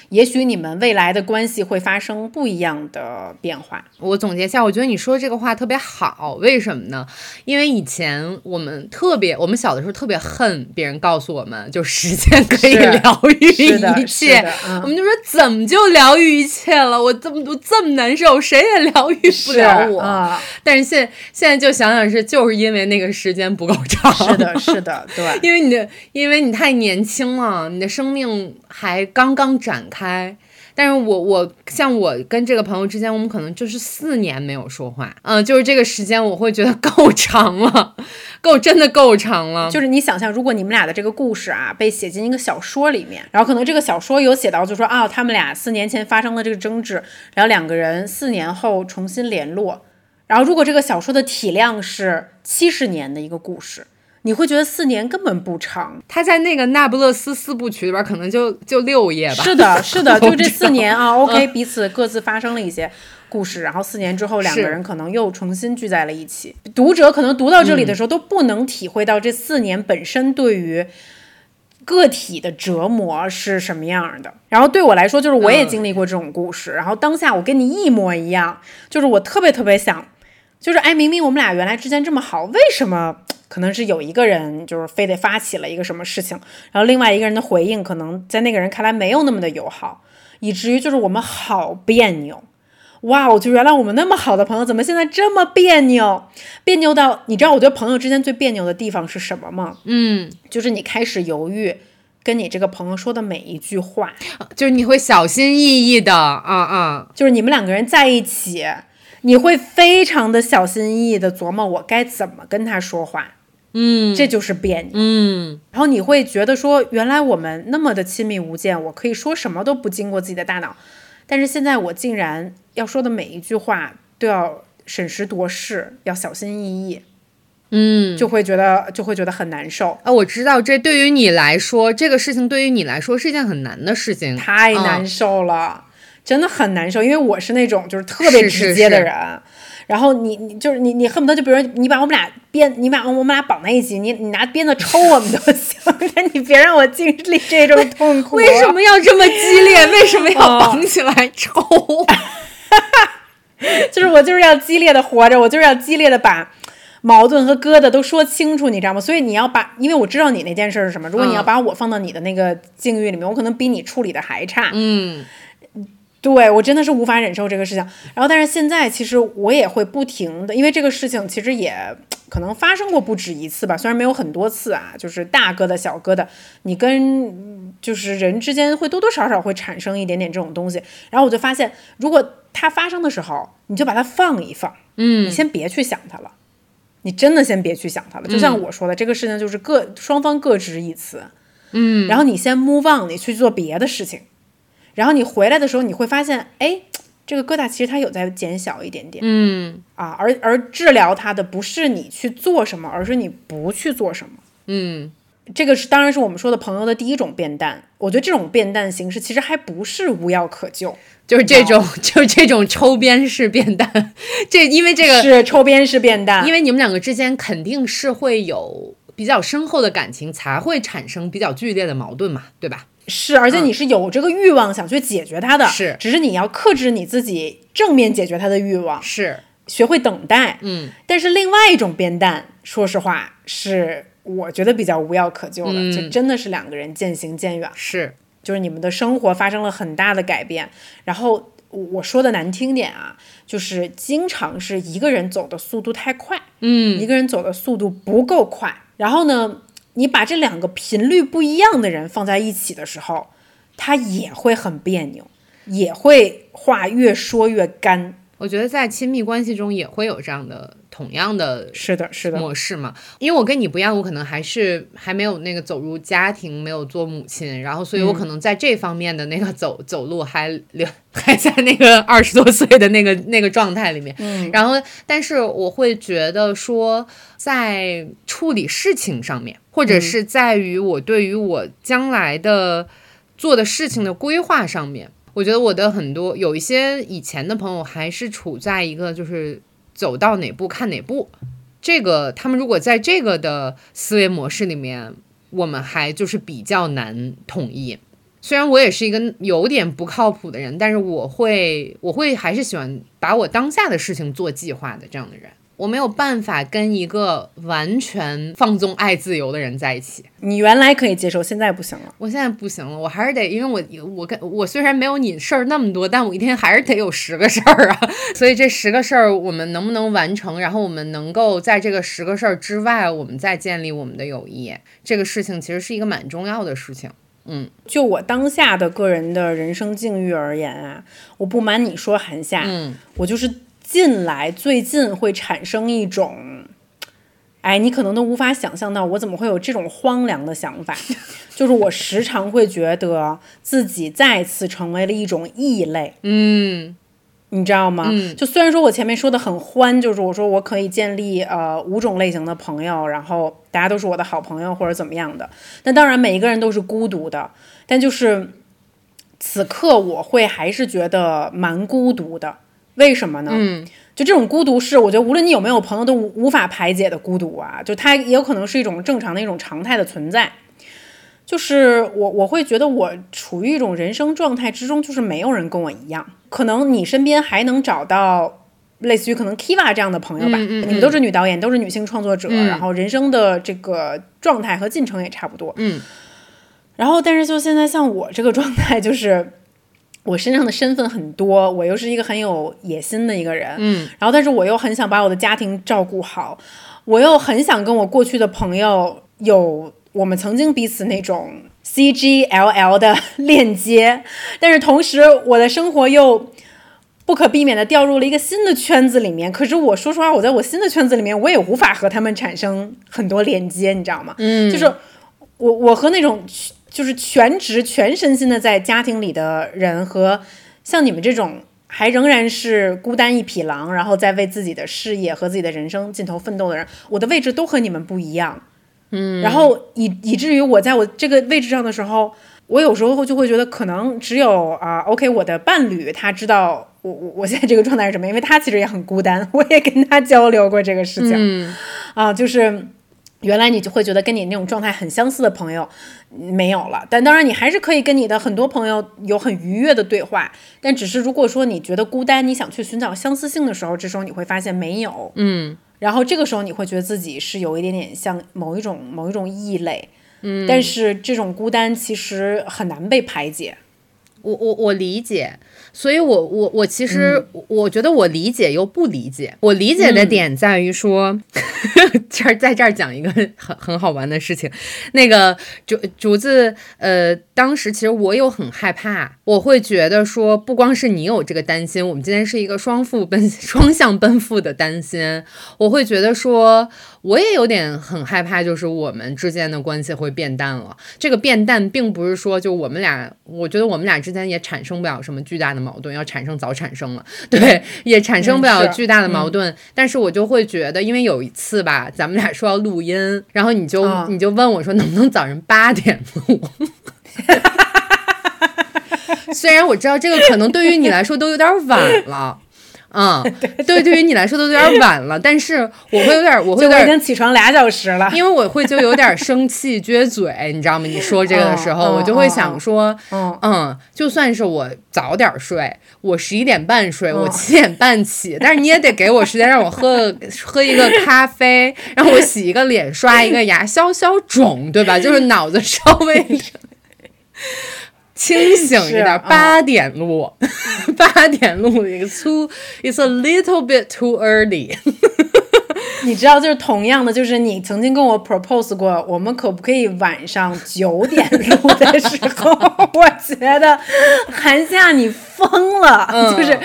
[0.10, 3.84] 也许你们未来的关系会发生不一样的变化。
[4.00, 7.06] 我总结一下，我觉得你说这个话特别好，为什么呢？
[7.46, 17.02] 因为以前我们特别，我们小的时候特别恨别人告诉我们，就时间可以疗愈一切，嗯我们就说怎么就疗愈一切了？
[17.02, 20.02] 我这么多这么难受，谁也疗愈不了我。
[20.02, 24.14] 啊、但是现现在就想想是，就是因为那个时间不够长。
[24.14, 25.24] 是的，是的，对。
[25.42, 30.36] 因为你的，因为你太年轻了，你的生命还刚刚展开，
[30.74, 37.96] 但是我我像我跟这个朋友之间，我们可能就是四年没有说话，嗯，就是这个时间我会觉得够长了，
[38.42, 39.70] 够真的够长了。
[39.70, 46.96] 就是你想象，如果你们俩的这个故事啊被写进一个小说里面，然后可能这个小说有写到，就说啊，他们俩四年前发生了这个争执，
[47.36, 49.86] 然后两个人四年后重新联络，
[50.26, 53.86] 然后如果这个小说的体量是七十年的一个故事。
[54.26, 59.44] 你会觉得四年根本不长，他在那个那不勒斯四部曲里边可能就就六页吧。
[59.44, 62.90] 是的，是的， 就这四年啊，OK，彼此各自发生了一些
[63.28, 66.56] 故事，然后四年之后两个人可能又重新聚在了一起。
[66.74, 70.86] 读者可能读到这里的时候都不能体会到这四年本身对于
[71.84, 74.34] 个体的折磨是什么样的。
[74.48, 80.06] 然后对我来说，就是我也经历过这种故事，然后当下我跟你一模一样，就是我特别特别想，
[80.62, 83.18] 就是哎，明明我们俩原来之间这么好，为什么？
[83.54, 86.36] 可能是有一个人就是非得发起了一个什么事情，
[86.72, 90.02] 然后另外一个人的回应可能在那个人看来没有那么的友好，
[90.40, 92.44] 以至于就是我们好别扭。
[93.02, 96.24] 哇，我就原来我们那么好的朋友，怎么现在这么别扭？
[96.64, 99.78] 别扭到你知道，我觉得朋友之间最别扭的地方是什么吗？
[99.84, 101.76] 嗯，就是你开始犹豫
[102.24, 104.14] 跟你这个朋友说的每一句话，
[104.56, 108.66] 就是你会小心翼翼的啊啊，就是你们两个人在一起，
[109.22, 113.36] 你会非常的小心翼翼的琢磨我该怎么跟他说话。
[113.74, 114.92] 嗯，这就是别扭。
[114.94, 120.76] 嗯，然后你会觉得说，原来我们那么的亲密无间，我可以说什么都不经过自己的大脑，
[121.28, 127.02] 但是现在我竟然要说的每一句话都要审时度势，要小心翼翼。
[127.76, 130.12] 嗯，就会觉得就会觉得很难受啊！
[130.12, 135.86] 我知道这对于你来说，这个事情对于你来说是一件很难的事情，太难受了，
[136.24, 139.12] 真的很难受，因为我是那种就是特别直接的人。
[139.88, 145.80] 然后你你就是你你恨不得就比如说你把我们俩鞭你把我们俩绑在一起，你你拿鞭子抽我们都行，
[146.16, 148.38] 但你别让我经历这种痛苦。
[148.38, 149.86] 为什么要这么激烈？
[149.88, 151.62] 为什么要绑起来抽？
[153.92, 156.52] 就是我就是要激烈的活着，我就是要激烈的把
[157.02, 159.02] 矛盾和疙瘩都说清楚，你知道吗？
[159.02, 161.10] 所以你要把，因为我知道你那件事是什么。
[161.10, 164.70] 如果你要把我放到你的那个境遇里面，我可能比你处理的还差。
[164.74, 165.26] 嗯。
[166.24, 171.76] 对我真的是无法忍受这个事情，然后但是现在其实我也会不停的，因为这个事情其实也
[172.30, 176.26] 可能发生过不止一次吧，虽然没有很多次啊，就是大疙瘩小疙瘩，
[176.62, 186.32] 你跟就是人之间会多多少少会产生一点点这种东西，然后我就发现，如果它发生的时候，你就把它放一放，嗯，你先别去想它了，
[187.02, 191.24] 你真的先别去想它了，就像我说的，这个事情就是各双方各执一词，
[191.74, 194.22] 嗯，然后你先 move on，你去做别的事情。
[194.94, 196.82] 然后你回来的时候，你会发现，哎，
[197.26, 199.82] 这个疙瘩其实它有在减小一点点，嗯。
[199.96, 204.34] 啊，而而治疗它的不是你去做什么，而是你不去做什么，
[204.68, 205.12] 嗯，
[205.56, 207.84] 这个是当然是我们说的朋友的第一种变淡。
[207.98, 214.14] 我觉得这种变淡形式其实还不是无药可救，就是这种就是这种抽鞭式变淡，
[214.50, 222.88] 这因为这个是抽鞭式变淡，因为你们两个之间肯定是会有比较深厚的感情，才会产生比较剧烈的矛盾嘛，对吧？
[223.08, 230.90] 是，而且你是有这个欲望想去解决它的，是，只是你要克制你自己正面解决它的欲望，是，学会等待，嗯。
[231.06, 240.70] 但是另外一种变淡，说实话，是我觉得比较无药可救的，就真的是两个人渐行渐远，是，就是你们的生活发生了很大的改变，
[241.04, 249.63] 然后我说的难听点啊，就是经常是一个人走的速度太快，嗯，一个人走的速度不够快，然后呢？
[249.96, 253.28] 你把这两个频率不一样的人放在一起的时候，
[253.78, 255.28] 他也会很别扭，
[255.66, 258.16] 也会话越说越干。
[258.44, 262.94] 我觉得在亲密关系中也会有这样的同样的是的，是的模式嘛。
[263.20, 274.14] 因为我跟你不一样，我可能还是还没有那个走入家庭，没有做母亲，然后所以我可能在这方面的那个走走路还留 还在那个二十多岁的那个那个状态里面。
[274.20, 274.74] 嗯，然后
[275.08, 282.90] 但是我会觉得说，在处理事情上面，或者是在于我对于我将来的
[283.38, 285.10] 做的事情的规划上面。
[285.34, 289.62] 我觉得我的很多有一些以前的朋友还是处在一个就是
[289.94, 291.30] 走到哪步看哪步，
[291.82, 295.16] 这个他们如果在这个的思维模式里面，
[295.50, 297.98] 我们还就是比较难统一。
[298.42, 305.50] 虽然我也是一个有点不靠谱的人，但是我会我会还是喜欢把我当下的事情做计划的这样的人。
[305.76, 310.24] 我没有办法跟一个完全放纵爱自由的人在一起。
[310.42, 312.14] 你原来可以接受，现在不行了。
[312.18, 318.10] 我现在不行了，我还是得，因为我我跟我虽然没有你事儿那么多，但我一天还是得有十个事儿啊。
[318.36, 320.60] 所以这十个事儿我们能不能完成？
[320.60, 327.10] 然后我们能够在这个十个事儿之外，我们再建立我们的友谊，这个事情其实是一个蛮重要的事情。
[327.46, 331.04] 嗯，就我当下的个人的人生境遇而言啊，
[331.38, 333.54] 我不瞒你说，韩夏，嗯，我就是
[333.94, 336.66] 近来最近会产生一种，
[337.62, 340.98] 哎，你可能都无法想象到我怎么会有这种荒凉的想法，
[341.56, 346.96] 就是我时常会觉得自己再次成为了一种异类，嗯。
[347.50, 348.08] 你知道吗？
[348.10, 348.36] 嗯。
[348.36, 355.48] 就虽然说我前面说的很欢，就是我说我可以建立呃五种类型的朋友，然后大家都是我的好朋友或者怎么样的，
[355.84, 357.52] 但当然每一个人都是孤独的，
[357.86, 358.50] 但就是
[359.40, 362.56] 此刻我会还是觉得蛮孤独的。
[362.96, 363.52] 为什么呢？
[363.54, 363.86] 嗯
[364.16, 370.52] 就这种孤独是，我觉得无论你有没有朋友都无无法排解的孤独啊，就它也有可能是一种正常的一种常态的存在。
[371.46, 376.26] 就是我我会觉得我处于一种人生状态之中，就是没有人跟我一样。
[376.50, 378.66] 可能你身边还能找到
[379.00, 385.74] 类似于可能 Kiva 这样的朋友吧，嗯嗯嗯你们都是女导演，都是女性创作者，嗯然后人生的这个状态和进程也差不多。
[385.78, 386.00] 嗯
[386.96, 389.52] 然后，但是就现在像我这个状态，就是
[390.24, 396.58] 我身上的身份很多，我又是一个很有野心的一个人，嗯，然后但是我又很想把我的家庭照顾好，
[397.06, 401.54] 我又很想跟我过去的朋友有我们曾经彼此那种
[401.86, 404.24] CGLL 的链接，
[404.60, 406.48] 但是同时我的生活又。
[407.26, 414.36] 不可避免的掉入了一个新的圈子里面，可是我说实话，我在我新的圈子里面，我也无法和他们产生很多连接，你知道吗？
[414.40, 414.86] 嗯，就是
[415.56, 416.44] 我我和那种
[416.94, 420.40] 就是全职全身心的在家庭里的人，和
[420.84, 428.62] 像你们这种还仍然是孤单一匹狼，然后在为自己的事业和自己的人生尽头奋斗的人，我的位置都和你们不一样。
[429.10, 432.32] 嗯，然后以以至于我在我这个位置上的时候，
[432.68, 441.34] 我有时候就会觉得，可能只有啊、o k 我的伴侣他知道我我我现在这个状态是什么，因为他其实也很孤单，我也跟他交流过这个事情。
[441.36, 441.76] 嗯
[442.14, 442.88] 啊，就是
[443.44, 445.88] 原来你就会觉得跟你那种状态很相似的朋友
[446.32, 455.78] 嗯没有了，但当然你还是可以跟你的很多朋友有很愉悦的对话，但只是如果说你觉得孤单，你想去寻找相似性的时候，这时候你会发现没有，嗯。
[456.00, 460.10] 然后这个时候你会觉得自己是有一点点像某一种某一种异类，
[460.42, 463.78] 嗯，但是这种孤单其实很难被排解，
[464.42, 465.58] 我我我理解，
[465.96, 469.56] 所以我我我其实、嗯我觉得我理解又不理解。
[469.62, 471.40] 我理解的点在于说，
[472.30, 474.70] 这儿在这儿讲一个很很好玩的事情。
[475.14, 485.44] 那个竹竹子，呃，当时其实我有很害怕，我会觉得说，不光是你有这个担心，我们今天是一个双负奔 双向奔赴的担心，
[485.78, 486.88] 我会觉得说，
[487.22, 490.96] 我也有点很害怕，就是我们之间的关系会变淡了。
[491.20, 499.76] 这个变淡并不是说就我们俩，我觉得我们俩之间也产生不了什么巨大的矛盾，要产生早产生了， 对，也产生不了巨大的矛盾。
[499.94, 506.62] 但是我就会觉得，因为有一次吧，咱们俩说要录音，然后你就、啊你就问我说能不能早上八点录。
[509.56, 512.58] 虽然我知道这个可能对于你来说都有点晚了，
[513.16, 513.44] 嗯，
[513.86, 514.14] 对，对。
[514.14, 521.06] 于你来说都有点晚了，但是我会有点，我会有点已经起床俩小时了，因为我会就有点生气 撅嘴，你知道吗？
[521.06, 535.20] 你说这个的时候，嗯我就会想说，嗯嗯，就算是我早点睡，我十一点半睡，我嗯七点半起，但是你也得给我时间让我喝喝一个咖啡，让我洗一个脸，刷一个牙，消消肿，对吧？
[535.20, 536.44] 就是脑子稍微
[538.44, 539.42] 清醒一点。
[539.48, 540.52] 八点录，
[541.18, 542.70] 八点录一个 too
[543.02, 544.96] it's a little bit too early。
[546.26, 552.72] 你知道，就是同样的，就是你曾经跟我 propose 过，我们可不可以晚上九点录的时候，
[553.14, 554.00] 我觉得
[554.52, 556.78] 韩夏你疯了，嗯 就是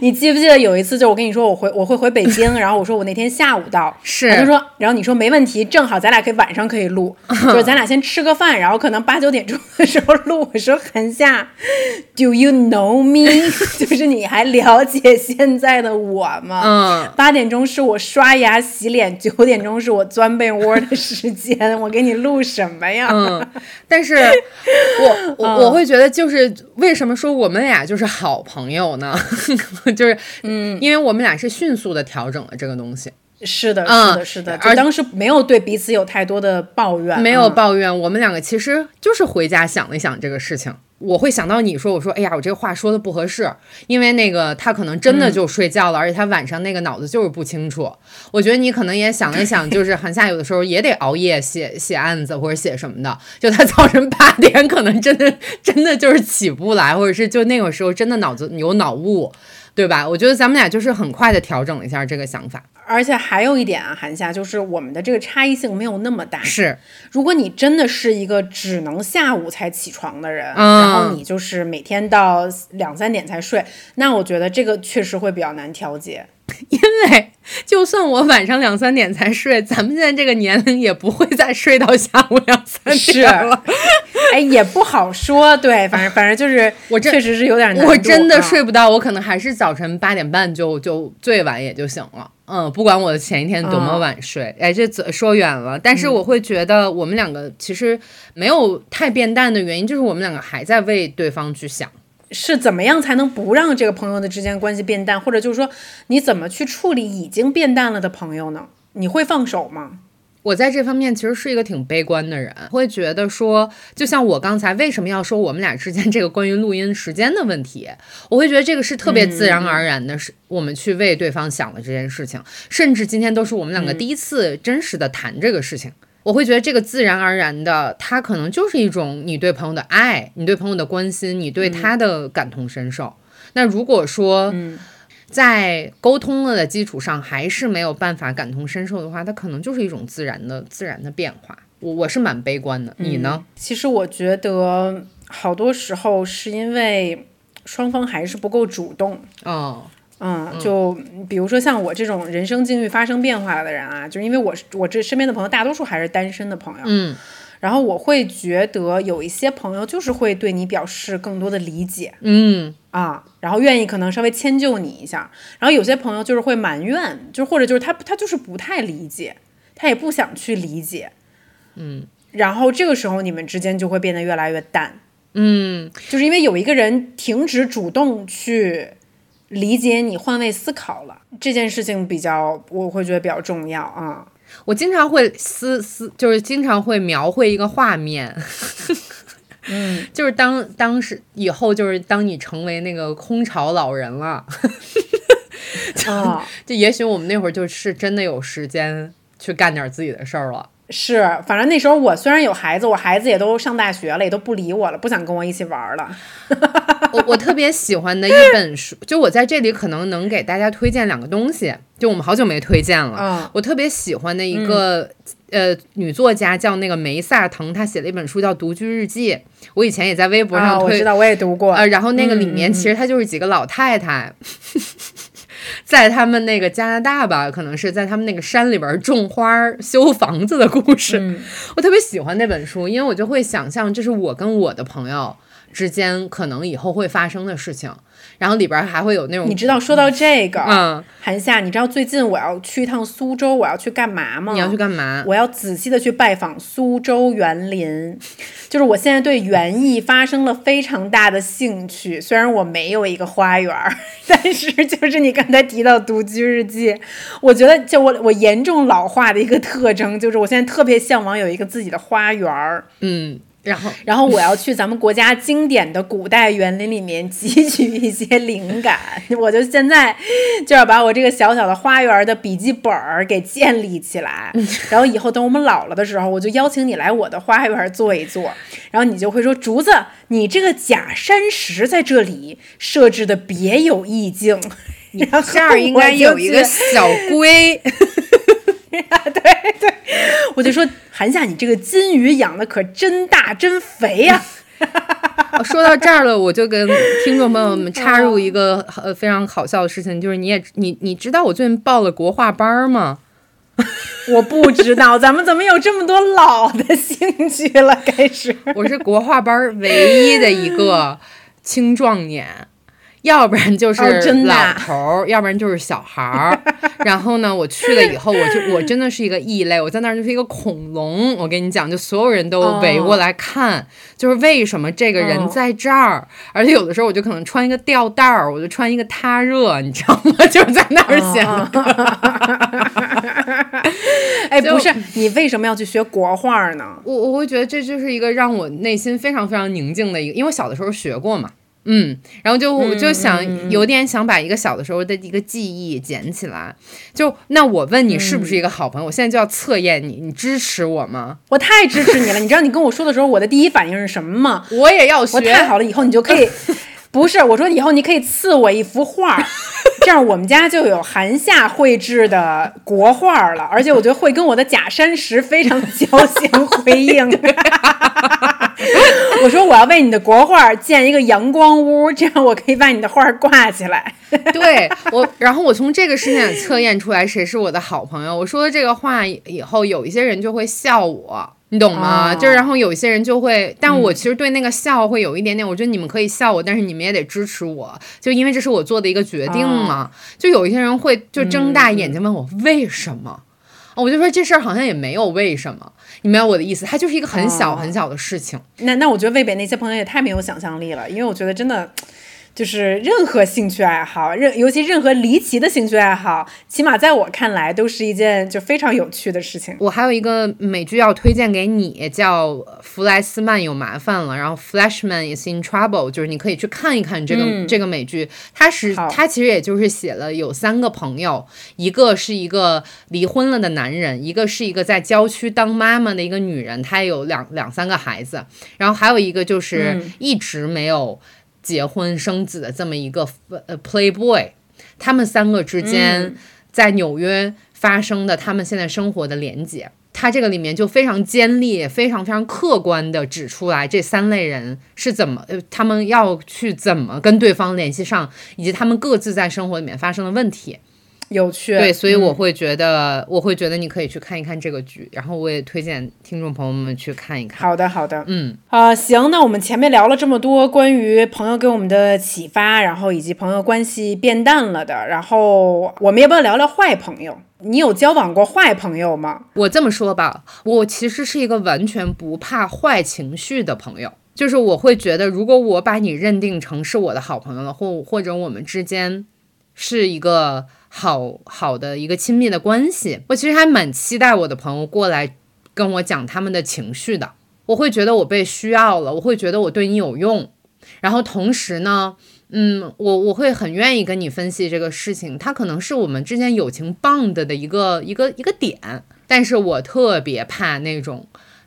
[0.00, 10.48] 你记不记得有一次，就我跟你说我回我会回北京，然后我说我那天下午到， 是他说，然后你说没问题，正好咱俩可以晚上可以录，就是咱俩先吃个饭，然后可能八九点钟的时候录。
[10.52, 11.48] 我说韩夏
[12.16, 13.50] ，Do you know me？
[13.78, 16.62] 就是你还了解现在的我吗？
[16.64, 23.08] 嗯，八点钟是我刷牙洗脸，九点钟是我钻被窝的时间，我给你录什么呀？
[23.12, 23.46] 嗯，
[23.88, 29.18] 但是我我我会觉得，就是为什么说我们俩就是好朋友呢？
[29.96, 33.12] 就是嗯，因为我们俩是迅速的调整了这个东西，
[33.42, 38.00] 是的，嗯是的，是的，而就当时没有对彼此有太多的抱怨，没有嗯抱怨。
[38.00, 40.74] 我们两个其实就是回家想了一想这个事情。
[41.04, 43.50] 我会想到你说，我说，哎呀，我这个话说的不合适，
[43.86, 47.92] 因为那个他可能真的就睡觉了，而且他晚上那个脑子就是不清楚。
[48.30, 55.32] 我觉得你可能也想了一想，就是韩夏有的时候也得熬夜写写案子或者写什么的，就他早晨八点可能真的
[55.62, 59.32] 真的就是起不来，或者是就那个时候真的脑子有脑雾。
[59.74, 60.08] 对吧？
[60.08, 62.62] 我觉得咱们俩就是很快的调整了一下这个想法。
[62.86, 66.42] 而且还有一点啊，韩夏，就是我们的这个差异性没有那么大。
[66.42, 66.76] 是，
[67.10, 73.64] 如果你真的是一个只能下午才起床的人，嗯然后你就是每天到两三点才睡，
[73.94, 76.26] 那我觉得这个确实会比较难调节。
[76.68, 77.30] 因为
[77.64, 83.62] 就算我晚上两三点才睡，咱们现在这个年龄也不会再睡到下午两三点了。
[84.32, 87.90] 哎，也不好说，对，反正反正就是我这确实是有点难度。
[87.90, 92.30] 我真的啊睡不到，我可能还是早晨八点半就就最晚也就醒了。
[92.46, 95.78] 嗯，不管我前一天多么晚睡，哎，这怎说远了。
[95.78, 97.98] 但是我会觉得我们两个其实
[98.34, 101.90] 没有太变淡的原因，就是我们两个还在为对方去想。
[102.34, 105.70] 是怎么样才能不让这个朋友的之间关系变淡，或者就是说
[106.08, 108.66] 你怎么去处理已经变淡了的朋友呢？
[108.92, 110.00] 你会放手吗？
[110.42, 117.88] 我在这方面其实是一个挺悲观的人，会觉得说，就像我刚才为什么要说我们俩之间这个关于录音时间的问题，
[118.28, 125.90] 我会觉得这个是特别自然而然的，是我们去为对方想的这件事情，甚至今天都是我们两个第一次真实的谈这个事情。
[126.24, 133.14] 我会觉得这个自然而然的，它可能就是一种你对朋友的爱，你对朋友的关心，你对他的感同身受。
[133.52, 134.52] 那如果说，
[135.26, 141.56] 在沟通了的基础上，还是没有办法感同身受的话，它可能就是一种自然的自然的变化。
[141.80, 143.44] 我我是蛮悲观的，你呢？
[143.54, 147.26] 其实我觉得好多时候是因为
[147.64, 149.20] 双方还是不够主动。
[149.42, 149.84] 哦，
[150.20, 150.96] 嗯，就
[151.28, 157.16] 比如说像我这种人生境遇发生变化了的人啊，就是因为我是我这身边的朋友大多数还是单身的朋友，嗯。
[157.60, 162.74] 然后我会觉得有一些朋友就是会对你表示更多的理解嗯。
[162.90, 169.36] 啊，然后愿意可能稍微迁就你一下，然后有些朋友就是会埋怨，就或者就是他他就是不太理解，
[169.74, 171.10] 他也不想去理解，
[171.76, 172.06] 嗯。
[172.32, 175.00] 然后这个时候你们之间就会变得越来越淡。
[175.32, 178.88] 嗯，就是因为有一个人停止主动去
[179.54, 184.26] 理解你、换位思考了，这件事情比较，我会觉得比较重要啊。
[184.64, 188.36] 我经常会思思，就是经常会描绘一个画面。
[189.66, 194.44] 嗯， 就是当当时以后，就是当你成为那个空巢老人了，
[196.06, 200.68] 啊，就也许我们那会儿就是真的有时间去干点自己的事儿了。
[200.90, 206.08] 是，反正那时候我虽然有孩子，我孩子也都上大学了，也都不理我了，不想跟我一起玩了。
[207.12, 213.16] 我我特别喜欢的一本书，就我在这里可能能给大家推荐两个东西，就我们好久没推荐了。
[213.20, 215.08] 嗯我特别喜欢的一个、
[215.50, 219.32] 呃女作家叫那个梅萨腾，她写了一本书叫《独居日记》，
[219.74, 220.86] 我以前也在微博啊，上推。
[220.86, 221.72] 我知道，我也读过。
[221.72, 224.32] 呃，然后那个里面其实她就是几个老太太，
[225.84, 231.18] 在他们那个加拿大吧，可能是在他们那个山里边儿种花儿、修房子的故事。
[231.18, 231.42] 嗯
[231.76, 235.36] 我特别喜欢那本书，因为我就会想象这是我跟我的朋友
[235.72, 237.92] 之间可能以后会发生的事情，
[238.38, 244.52] 然后里边儿还会有那种你知道，说到这个，嗯，韩夏，你知道最近我要去一趟苏州，我要去干嘛吗？
[244.52, 245.24] 你要去干嘛？
[245.26, 248.18] 我要仔细的去拜访苏州园林，
[248.68, 252.20] 就是我现在对园艺发生了非常大的兴趣。
[252.20, 253.92] 虽然我没有一个花园儿，
[254.26, 256.94] 但是就是你刚才提到独居日记，
[257.40, 269.00] 我觉得就我我严重老化的一个特征就是我现在特别向往有一个自己的花园儿，嗯，然后 然后我要去咱们国家经典的古代园林里面汲取一些灵感。
[269.40, 270.14] 我就现在
[270.66, 274.52] 就要把我这个小小的花园的笔记本儿给建立起来，
[274.88, 278.52] 然后以后等我们老了的时候，我就邀请你来我的花园坐一坐，
[278.92, 279.90] 然后你就会说：“竹子，
[280.28, 284.60] 你这个假山石在这里设置的别有意境。”
[285.12, 286.80] 然后这儿应该有一个我就去
[290.54, 294.42] 我就说韩夏，你这个金鱼养的可真大真肥呀、
[295.64, 296.88] 说到这儿了，我就跟
[297.24, 303.18] 听众朋友们插入一个呃非常好笑的事情，就是你也你你知道我最近报了国画班吗？
[304.32, 307.94] 我不知道，咱们怎么有这么多老的兴趣了？
[308.06, 311.18] 开始， 我是国画班唯一的一个
[311.62, 312.46] 青壮年，
[313.24, 314.02] 要不然就是
[314.44, 316.60] 老啊头儿，要不然就是小孩儿。
[317.06, 321.34] 然后呢，我去了以后，我就我真的是一个异类，我在那儿就是一个恐龙。
[321.36, 330.32] 我跟你讲，就所有人都围过来看，就是为什么这个人哦在这儿，而且有的时候我就可能穿一个吊带儿，我就穿一个他热，你知道吗？
[330.52, 331.72] 就是在那儿显得。
[334.50, 336.84] 哎，就不是，你为什么要去学国画呢？
[337.04, 341.48] 我我会觉得这就是一个让我内心非常非常宁静的一个，因为我小的时候学过嘛，
[341.84, 346.74] 嗯，然后就我就想有点想把一个小的时候的一个记忆捡起来。
[347.12, 349.06] 就那我问你是不是一个好朋友？
[349.06, 351.38] 我现在就要测验你，你支持我吗？
[351.48, 352.38] 我太支持你了。
[352.38, 354.66] 你知道你跟我说的时候，我的第一反应是什么吗？
[354.72, 355.40] 我也要学我。
[355.40, 356.48] 太好了，以后你就可以，
[357.14, 359.46] 不是，我说以后你可以赐我一幅画儿，
[360.02, 367.30] 这样我们家就有韩夏绘制的国画了，而且我觉得会跟我的假山石非常交相辉映。
[369.44, 374.12] 我说我要为你的国画建一个阳光屋，这样我可以把你的画挂起来。
[374.52, 378.36] 对我，然后我从这个事情也测验出来谁是我的好朋友。
[378.36, 382.32] 我说的这个话以后，有一些人就会笑我，你懂吗？
[382.32, 390.12] 哦就是然后有一些人就会，但我其实对那个笑会有一点点，我觉得你们可以笑我，但是你们也得支持我，就因为这是我做的一个决定嘛。
[390.38, 393.42] 就有一些人会就睁大眼睛问我为什么。
[393.96, 395.92] 哦我就说这事儿好像也没有为什么，
[396.22, 396.86] 你明白我的意思？
[396.86, 398.60] 它就是一个很小哦很小的事情。
[398.78, 401.90] 那那我觉得魏北那些朋友也太没有想象力了，因为我觉得真的。
[402.54, 409.76] 就是任何兴趣爱好，任尤其任何离奇的兴趣爱好，起码在我看来都是一件就非常有趣的事情。
[409.80, 418.28] 我还有一个美剧要推荐给你，叫《弗莱斯曼有麻烦了》，然后 Flashman is in trouble，就是你可以去看一看这个、这个美剧。
[418.54, 421.44] 它是它其实也就是写了有三个朋友，
[421.74, 431.18] 一个是一个离婚了的男人，一个是一个在郊区当妈妈的一个女人，她有两两三个孩子，然后还有一个就是一直没有
[431.64, 433.28] 结婚生子的这么一个
[433.66, 434.50] 呃 Playboy，
[435.00, 436.36] 他们三个之间
[436.70, 439.90] 在纽约发生的他们现在生活的连接。
[440.16, 450.78] 他这个里面就非常尖利、非常非常客观的指出来这三类人是怎么，呃，他们要去怎么跟对方联系上，以及他们各自在生活里面发生的问题。
[451.34, 457.68] 有趣，对，所以我会觉得，我会觉得你可以去看一看这个剧，然后我也推荐听众朋友们去看一看。
[457.68, 467.36] 好的，好的，嗯，啊、行，那我们前面聊了这么多关于朋友给我们的启发，然后以及朋友关系变淡了的，然后我们要不要聊聊坏朋友？
[467.58, 469.46] 你有交往过坏朋友吗？
[469.54, 474.12] 我这么说吧，我其实是一个完全不怕坏情绪的朋友。
[474.34, 479.24] 就是我会觉得，如果我把你认定成是我的好朋友了，或或者我们之间
[479.74, 485.36] 是一个好好的一个亲密的关系，我其实还蛮期待我的朋友过来
[485.74, 487.32] 跟我讲他们的情绪的。
[487.66, 490.52] 我会觉得我被需要了，我会觉得我对你有用，
[491.00, 492.16] 然后同时呢，
[492.50, 501.26] 嗯，我我会很愿意跟你分析这个事情，它可能是我们之间友情 bond 的一个一个一个点，但是我特别怕那种。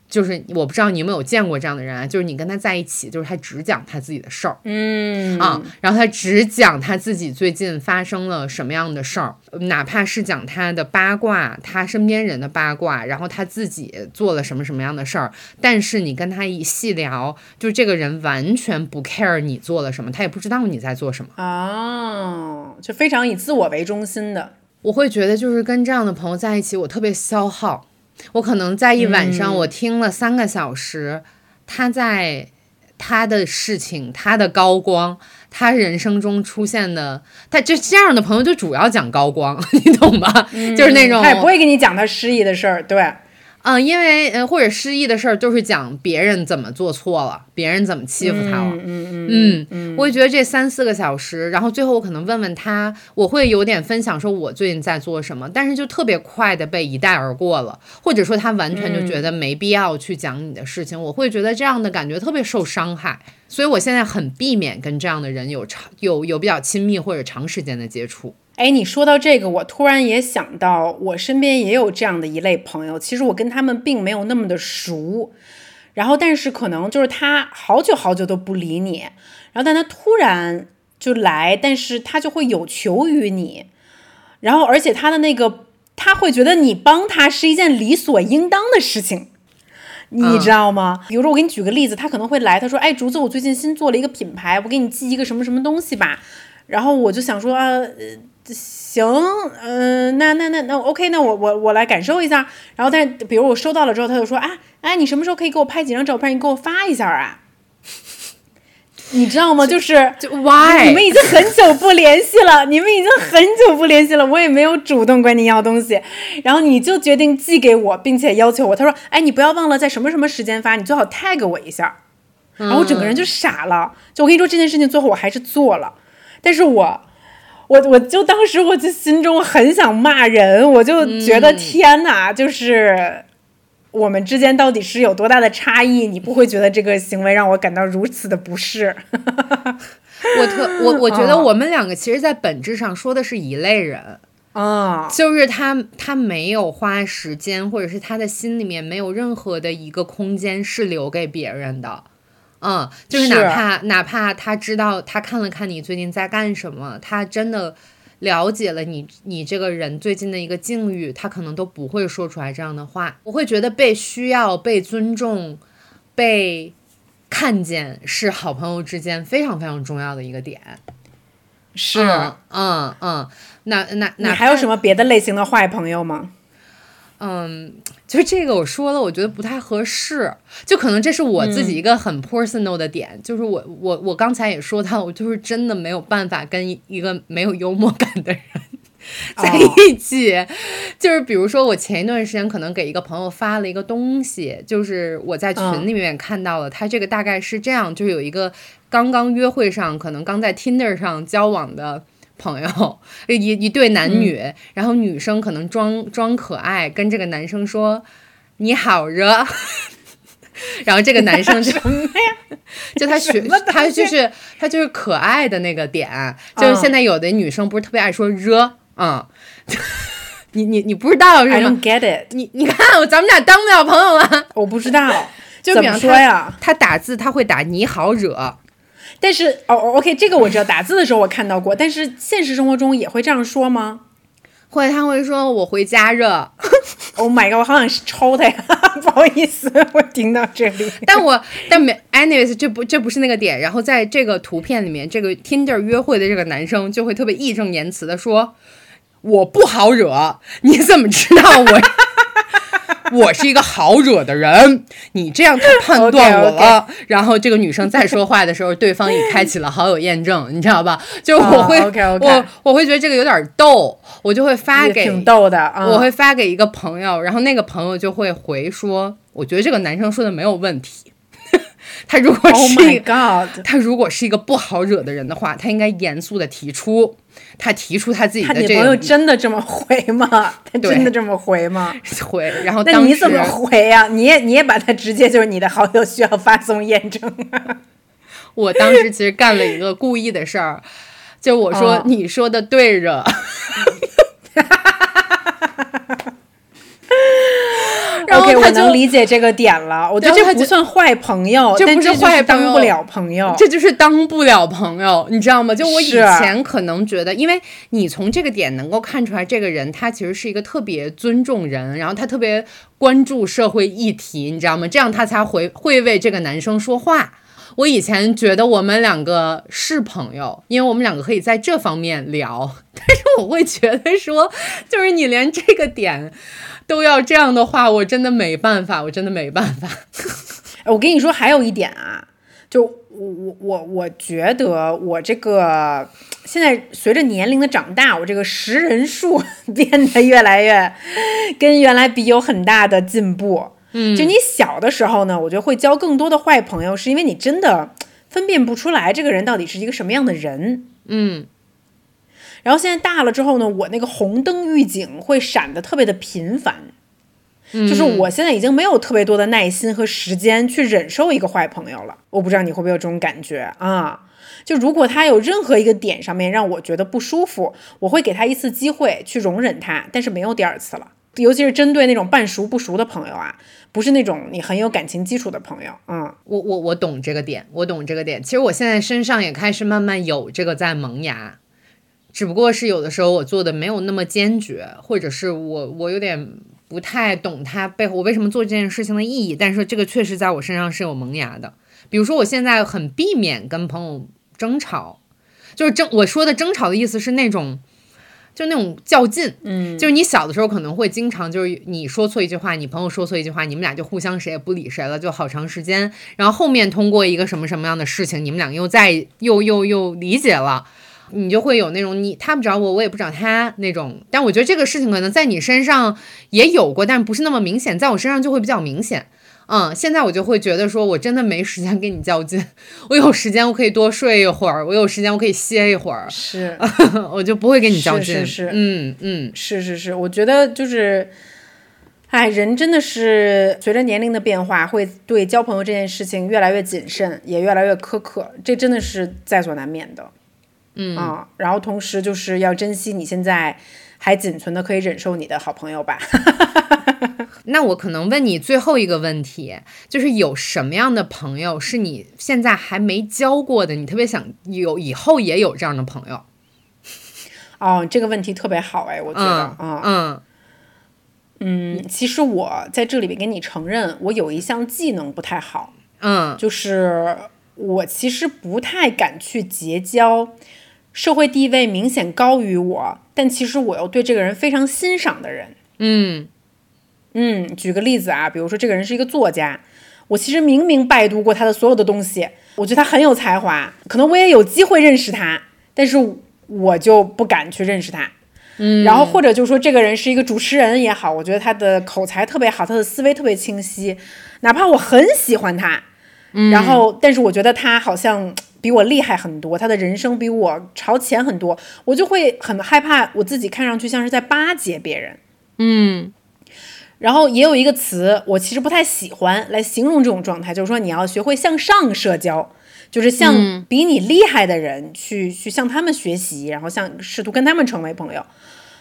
[0.10, 21.32] 就是我不知道你有没有见过这样的人啊，就是你跟他在一起，就是他只讲他自己的事儿，嗯啊，然后他只讲他自己最近发生了什么样的事儿，哪怕是讲他的八卦，他身边人的八卦，然后他自己做了什么什么样的事儿，但是你跟他一细聊，就这个人完全不 care 你做了什么，他也不知道你在做什么。
[21.36, 24.54] 啊，就非常以自我为中心的。
[24.84, 27.88] 我会觉得就是跟这样的朋友在一起，我特别消耗。
[28.34, 31.24] 我可能在一晚上，我听了三个小时，
[31.66, 32.48] 他在
[32.98, 35.18] 他的事情、他的高光、
[35.52, 37.22] 他人生中出现的，
[37.52, 40.32] 他就这样的朋友就主要讲高光， 你懂吧？
[40.76, 43.14] 就是那种他也不会跟你讲他失意的事儿，对，
[43.70, 48.72] 嗯，因为呃或者失忆的事儿，就是讲别人怎么做错了，别人怎么欺负他了。
[48.76, 63.20] 嗯嗯嗯嗯，我会觉得这三四个小时，然后最后我可能问问他，我会有点分享说我最近在做什么，但是就特别快的被一带而过了，或者说他完全就觉得没必要去讲你的事情，我会觉得这样的感觉特别受伤害，
[63.50, 68.34] 所以我现在很避免跟这样的人有长有有比较亲密或者长时间的接触。
[68.58, 72.98] 哎，你说到这个，我突然也想到，我身边也有这样的一类朋友。
[72.98, 75.32] 其实我跟他们并没有那么的熟，
[75.94, 79.04] 然后但是可能就是他好久好久都不理你，
[79.54, 80.68] 然后但他突然
[81.00, 83.68] 就来，但是他就会有求于你，
[84.40, 85.66] 然后而且他的那个
[85.96, 89.28] 他会觉得你帮他是一件理所应当的事情。
[90.10, 91.02] 你知道吗？
[91.10, 96.22] 比如说，我给你举个例子，他可能会来，他说：“哎，竹子，我最近新做了一个品牌，我给你寄一个什么什么东西吧。”
[96.66, 97.98] 然后我就想说，啊、呃，
[98.54, 99.06] 行，
[99.62, 102.48] 嗯、那那那那 OK，那我我我来感受一下。
[102.76, 106.32] 然后，但是比如我收到了之后，他就说，啊，哎，你什么时候可以给我拍几张照片？
[106.36, 107.40] 你给我发一下啊。
[109.12, 109.66] 你知道吗？
[109.66, 116.02] 就是就 why 你们已经很久不联系了，你们已经很久不联系了，我也没有主动管你要东西，
[116.44, 122.00] 然后你就决定寄给我，并且要求我，他说，哎，你不要忘了在什么什么时间发，你最好 tag 我一下。
[122.58, 125.94] 然后我整个人就傻了，就我跟你说这件事情，最后我还是做了，
[126.42, 127.02] 但是我，
[127.68, 133.24] 我我就当时我就心中很想骂人，我就觉得天哪，就是
[133.92, 136.08] 我们之间到底是有多大的差异？
[136.08, 138.96] 你不会觉得这个行为让我感到如此的不适？
[140.40, 144.20] 我特我我觉得哦 我们两个其实，在本质上说的是一类人。
[144.54, 152.06] 啊，就是他，他没有花时间，或者是他的心里面没有任何的一个空间是留给别人的，
[152.60, 157.76] 嗯，就是是哪怕哪怕他知道他看了看你最近在干什么，他真的
[158.20, 163.20] 了解了你你这个人最近的一个境遇，他可能都不会说出来这样的话。
[163.24, 165.60] 我会觉得被需要、被尊重、
[166.16, 166.74] 被
[167.30, 170.60] 看见是好朋友之间非常非常重要的一个点。
[171.76, 172.02] 是。
[172.02, 173.28] 嗯嗯嗯，
[173.66, 176.32] 那那你那还有什么别的类型的坏朋友吗？
[177.20, 177.74] 嗯，
[178.08, 180.32] 就是这个我说了，我觉得不太合适。
[180.66, 188.42] 就可能这是我自己一个很 personal 的点，就是我我我刚才也说到，我就是真的没有办法跟一一个没有幽默感的人
[189.36, 189.58] 在
[189.90, 190.34] 一起。
[191.00, 198.52] 就是比如说，我前一段时间可能给一个朋友发了一个东西，就是我在群里面看到了，他这个大概是这样，就是有一个
[198.90, 202.04] 刚刚约会上，可能刚在 Tinder 上交往的。
[202.38, 204.42] 朋友 一一对男女，
[204.74, 208.04] 然后女生可能装装可爱，跟这个男生说
[208.58, 209.46] “你好热”，
[210.86, 211.72] 然后这个男生就
[212.96, 219.28] 就他学他就是他就是可爱的那个点，就是现在有的女生不是特别爱说热啊，
[220.54, 222.78] 你你你不知道是 I 吗 it，你你看
[223.08, 225.30] 咱们俩当不了朋友了，我不知道，
[225.62, 226.54] 就比方说呀？
[226.60, 228.58] 他打字他会打“你好惹”，
[229.20, 234.02] 但是哦哦，OK，这个我知道，打字的时候我看到过，但是现实生活中也会这样说吗
[234.70, 236.52] 或者他会说我回家热。？
[237.16, 238.54] Oh my god，我好想抽他呀！
[239.02, 240.92] 不好意思，我听到这里。
[241.04, 243.60] 但我但没，anyways，这不这不是那个点。
[243.60, 248.54] 然后在这个图片里面，这个 Tinder 约会的这个男生就会特别义正言辞的说
[249.22, 251.82] ：“我不好惹，你怎么知道我
[253.12, 254.84] 我是一个好惹的人？
[255.14, 256.88] 你这样太判断我了。
[257.08, 261.02] 然后这个女生再说话的时候，对方已开启了好友验证，你知道吧？
[261.24, 261.80] 就是我会、
[262.20, 265.86] 我我会觉得这个有点逗，我就会发给挺逗的啊！
[265.88, 271.12] 我会发给一个朋友，然后那个朋友就会回说，我觉得这个男生说的没有问题。
[272.08, 273.04] 他如果 Oh 是
[273.64, 277.18] 他如果是一个不好惹的人的话，他应该严肃的提出，
[277.58, 280.54] 他提出他自己他女朋友的这个真的这么回吗？
[280.72, 281.94] 他真的这么回吗？
[282.24, 287.78] 回，然后当时那你怎么回呀、你也你也把他直接就是你的好友需要发送验证啊？
[288.56, 290.82] 我当时其实干了一个故意的事儿，
[291.42, 293.24] 就我说、哦你说的对着。
[298.28, 300.12] 然后 OK，我他就能理解这个点了。
[300.12, 303.54] 我觉得这不算坏朋友，这不是坏朋友当不了朋友。
[303.58, 305.74] 这就是当不了朋友，你知道吗？
[305.76, 307.62] 就我以前可能觉得，因为
[307.92, 312.66] 你从这个点能够看出来，这个人他其实是一个特别尊重人，然后他特别
[312.98, 314.88] 关注社会议题，你知道吗？
[314.88, 317.34] 这样他才会会为这个男生说话。
[317.76, 324.52] 我以前觉得我们两个是朋友，因为我们两个可以在这方面聊， 但是我会觉得说，
[324.90, 326.32] 就是你连这个点
[326.88, 329.88] 都要这样的话，我真的没办法，我真的没办法。
[330.84, 332.26] 哎我跟你说，还有一点啊，
[332.70, 336.10] 就我我我我觉得我这个
[336.46, 339.44] 现在随着年龄的长大，我这个识人数
[339.76, 340.94] 变得越来越
[341.60, 343.72] 跟原来比有很大的进步。
[343.92, 347.94] 嗯，就你小的时候呢，我觉得会交更多的坏朋友，是因为你真的
[348.30, 350.86] 分辨不出来这个人到底是一个什么样的人。
[351.08, 351.46] 嗯
[352.68, 356.76] 然后现在大了之后呢，我那个红灯预警会闪的特别的频繁，
[357.72, 362.18] 就是我现在已经没有特别多的耐心和时间去忍受一个坏朋友了。
[362.30, 364.20] 我不知道你会不会有这种感觉啊？
[364.66, 371.14] 就如果他有任何一个点上面让我觉得不舒服，我会给他一次机会去容忍他，但是没有第二次了。
[371.38, 373.56] 尤其是针对那种半熟不熟的朋友啊，
[373.94, 378.44] 不是那种你很有感情基础的朋友，嗯，我我我懂这个点，我懂这个点。
[378.44, 381.60] 其实我现在身上也开始慢慢有这个在萌芽，
[382.38, 386.48] 只不过是有的时候我做的没有那么坚决，或者是我我有点
[386.88, 389.56] 不太懂它背后我为什么做这件事情的意义。
[389.56, 391.74] 但是这个确实在我身上是有萌芽的。
[392.12, 395.20] 比如说我现在很避免跟朋友争吵，
[395.74, 397.80] 就是争我说的争吵的意思是那种。
[398.54, 406.12] 就那种较劲，嗯，就是你小的时候可能会经常就是你说错一句话，你朋友说错一句话，你们俩就互相谁也不理谁了，就好长时间。
[406.38, 410.88] 然后后面通过一个什么什么样的事情，你们俩又在又又又理解了，
[411.32, 414.22] 你就会有那种你他不找我，我也不找他那种。
[414.32, 416.18] 但我觉得这个事情可能在你身上
[416.52, 419.28] 也有过，但不是那么明显，在我身上就会比较明显。
[419.70, 422.66] 嗯，现在我就会觉得说，我真的没时间跟你较劲，
[423.10, 426.78] 我有时间我可以多睡一会儿，我有时间我可以歇一会儿，是
[427.34, 428.34] 我就不会跟你较劲。
[428.34, 431.30] 是是是嗯嗯，是是是，我觉得就是，
[432.30, 440.30] 哎，人真的是随着年龄的变化，会对交朋友这件事情越来越谨慎，也越来越苛刻，这真的是在所难免的。
[440.98, 443.78] 嗯啊，然后同时就是要珍惜你现在
[444.18, 446.18] 还仅存的可以忍受你的好朋友吧。
[447.70, 456.44] 那我可能问你最后一个问题，就是有什么样的朋友是你现在还没交过的，你特别想有以后也有这样的朋友？
[457.80, 460.42] 哦，这个问题特别好哎，我觉得，嗯嗯
[461.60, 467.38] 嗯嗯，其实我在这里边跟你承认，我有一项技能不太好，嗯就是
[467.76, 470.48] 我其实不太敢去结交
[471.18, 475.70] 社会地位明显高于我，但其实我又对这个人非常欣赏的人。
[475.98, 476.48] 嗯
[477.34, 479.80] 嗯，举个例子啊，比如说这个人是一个作家，
[480.28, 485.60] 我其实明明拜读过他的所有的东西，我觉得他很有才华，可能我也有机会认识他，
[485.96, 486.18] 但是
[486.68, 488.30] 我就不敢去认识他。
[488.78, 494.16] 嗯，然后或者就是说这个人是一个主持人也好，我觉得他的口才特别好，他的思维特别清晰，
[494.60, 496.04] 哪怕我很喜欢他，
[496.72, 505.38] 然后但是我觉得他好像比我厉害很多，他的人生比我朝前很多，我就会很害怕我自己看上去像是在巴结别人。
[505.78, 506.34] 嗯
[507.20, 512.72] 然后也有一个词，我其实不太喜欢来形容这种状态，就是说你要学会向上社交，
[513.10, 518.46] 就是向比你厉害的人去、去向他们学习，然后向试图跟他们成为朋友。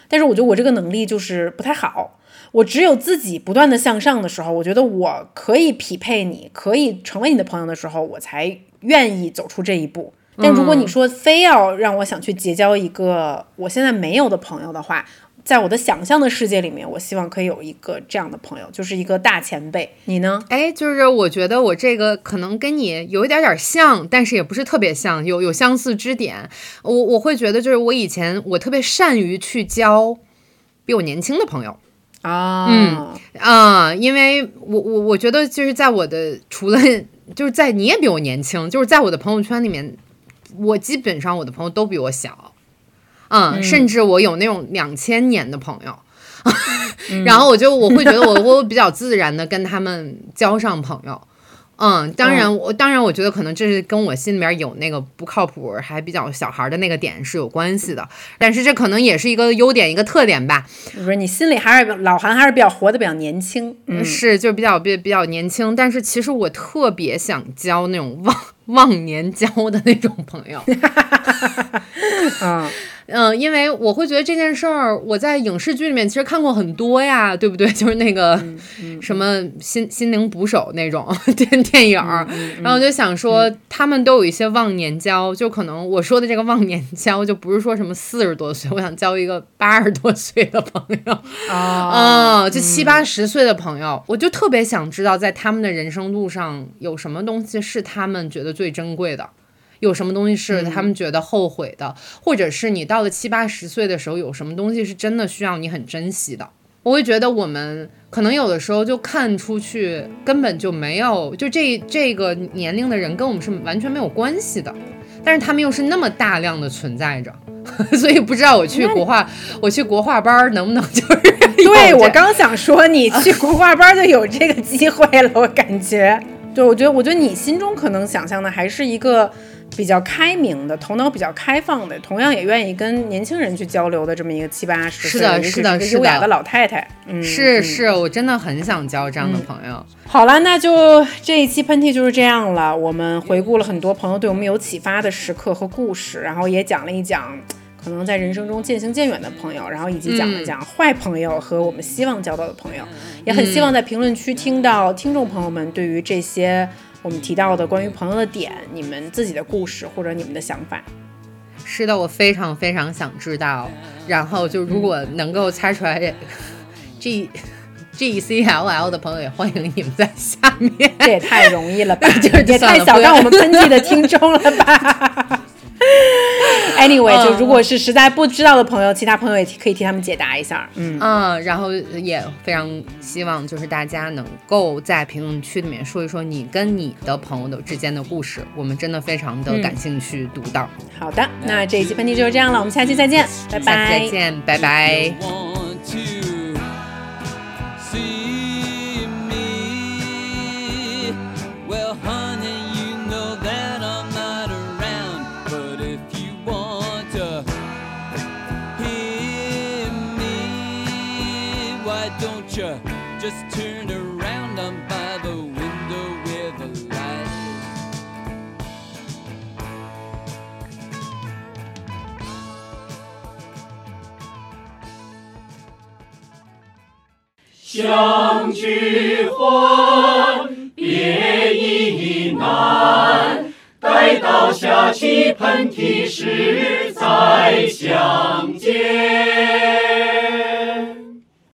[0.07, 2.19] 但是我觉得我这个能力就是不太好，
[2.53, 10.13] 我只有自己不断的向上的时候，我觉得我可以匹配你，可以成为你的朋友的时候，我才愿意走出这一步。
[10.39, 15.03] 但如果你说非要让我想去结交一个我现在没有的朋友的话，
[15.43, 19.89] 在我的想象的世界里面，我希望可以有一个这样的朋友，就是一个大前辈。
[20.05, 20.43] 你呢？
[20.49, 26.49] 哎，就是我觉得我这个可能跟你有一点点像，但是也不是特别像，有有相似之点。
[26.83, 30.17] 我我会觉得，就是我以前我特别善于去交
[30.85, 31.77] 比我年轻的朋友
[32.27, 36.79] 啊，嗯啊、因为我我我觉得就是在我的除了
[37.35, 39.95] 就是在你也比我年轻，就是在我的朋友圈里面，
[40.57, 42.53] 我基本上我的朋友都比我小，
[43.29, 45.97] 嗯，甚至我有那种两千年的朋友。
[47.25, 51.21] 然后我就我会觉得我我比较自然的跟他们交上朋友，
[51.77, 68.35] 嗯，当然我当然我觉得可能这是跟我心里面有那个不靠谱还比较小孩的那个点是有关系的，但是这可能也是一个优点一个特点吧，不是你心里还是老韩还是比较活得比较年轻，嗯，是就比较比比较年轻，但是其实我特别想交那种忘
[68.65, 70.61] 忘年交的那种朋友，
[72.41, 72.69] 嗯
[73.07, 77.67] 嗯，因为我会觉得这件事儿，我在影视剧里面其实看过很多呀，对不对？
[77.73, 78.41] 就是那个
[79.01, 82.27] 什么心心灵捕手那种电电影儿，
[82.61, 91.17] 然后我就想说，他们都有一些忘年交，就可能我说的这个忘年交，就不是说什么四十多岁，我想交一个八十多岁的朋友，
[91.49, 99.29] 啊， 嗯，就七八十岁的朋友，我就特别想知道，在他们的人生路上有什么东西是他们觉得最珍贵的，
[99.79, 106.47] 有什么东西是他们觉得后悔的，或者是你到了七八十岁的时候，有什么东西是真的需要你很珍惜的。
[106.83, 114.73] 我会觉得我们可能有的时候就看出去根本就没有，就这这个年龄的人跟我们是完全没有关系的，
[115.23, 117.33] 但是他们又是那么大量的存在着，
[117.97, 119.29] 所以不知道我去国画，
[119.61, 126.17] 我去国画班儿能不能就是 对我刚想说，你 去国画班就有这个机会了，我感觉。
[126.55, 129.29] 对，我觉得，我觉得你心中可能想象的还是一个
[129.77, 136.79] 比较开明的、头脑比较开放的，同样也愿意跟年轻人去交流的这么一个七八十岁，是的一个是的是的优雅的老太太。
[137.05, 139.85] 嗯，嗯是是，我真的很想交这样的朋友。
[140.07, 142.75] 好了，那就这一期喷嚏就是这样了。
[142.75, 147.37] 我们回顾了很多朋友对我们有启发的时刻和故事，然后也讲了一讲
[147.81, 152.83] 可能在人生中渐行渐远的朋友，然后以及讲了讲坏朋友和我们希望交到的朋友。
[153.25, 156.67] 也很希望在评论区听到听众朋友们对于这些
[157.07, 160.83] 我们提到的关于朋友的点，你们自己的故事或者你们的想法。
[161.63, 163.71] 是的，我非常非常想知道。
[164.05, 166.13] 然后就如果能够猜出来
[166.99, 167.29] G
[167.93, 170.93] G C L L 的朋友，也欢迎你们在下面。
[170.99, 175.45] 这也太容易了吧， 就是也太小算了不要看我们喷气的听众了吧。
[176.77, 180.69] Anyway，就如果是实在不知道的朋友，其他朋友也可以替他们解答一下。
[180.75, 182.69] 嗯，嗯，然后也非常
[183.01, 190.69] 希望就是大家能够在评论区里面说一说你跟你的朋友的之间的故事，我们真的非常的感兴趣读到。
[190.99, 194.07] 好的，那这一期喷嚏就是这样了，我们下期再见，拜拜再。
[194.07, 196.36] 见，拜拜。
[212.56, 212.80] why don't you
[213.20, 214.58] just turn around?
[214.58, 217.32] I'm by the window where the light is.
[227.52, 233.52] 相聚欢，别亦难。
[233.80, 240.55] 待到下起喷嚏时再相见。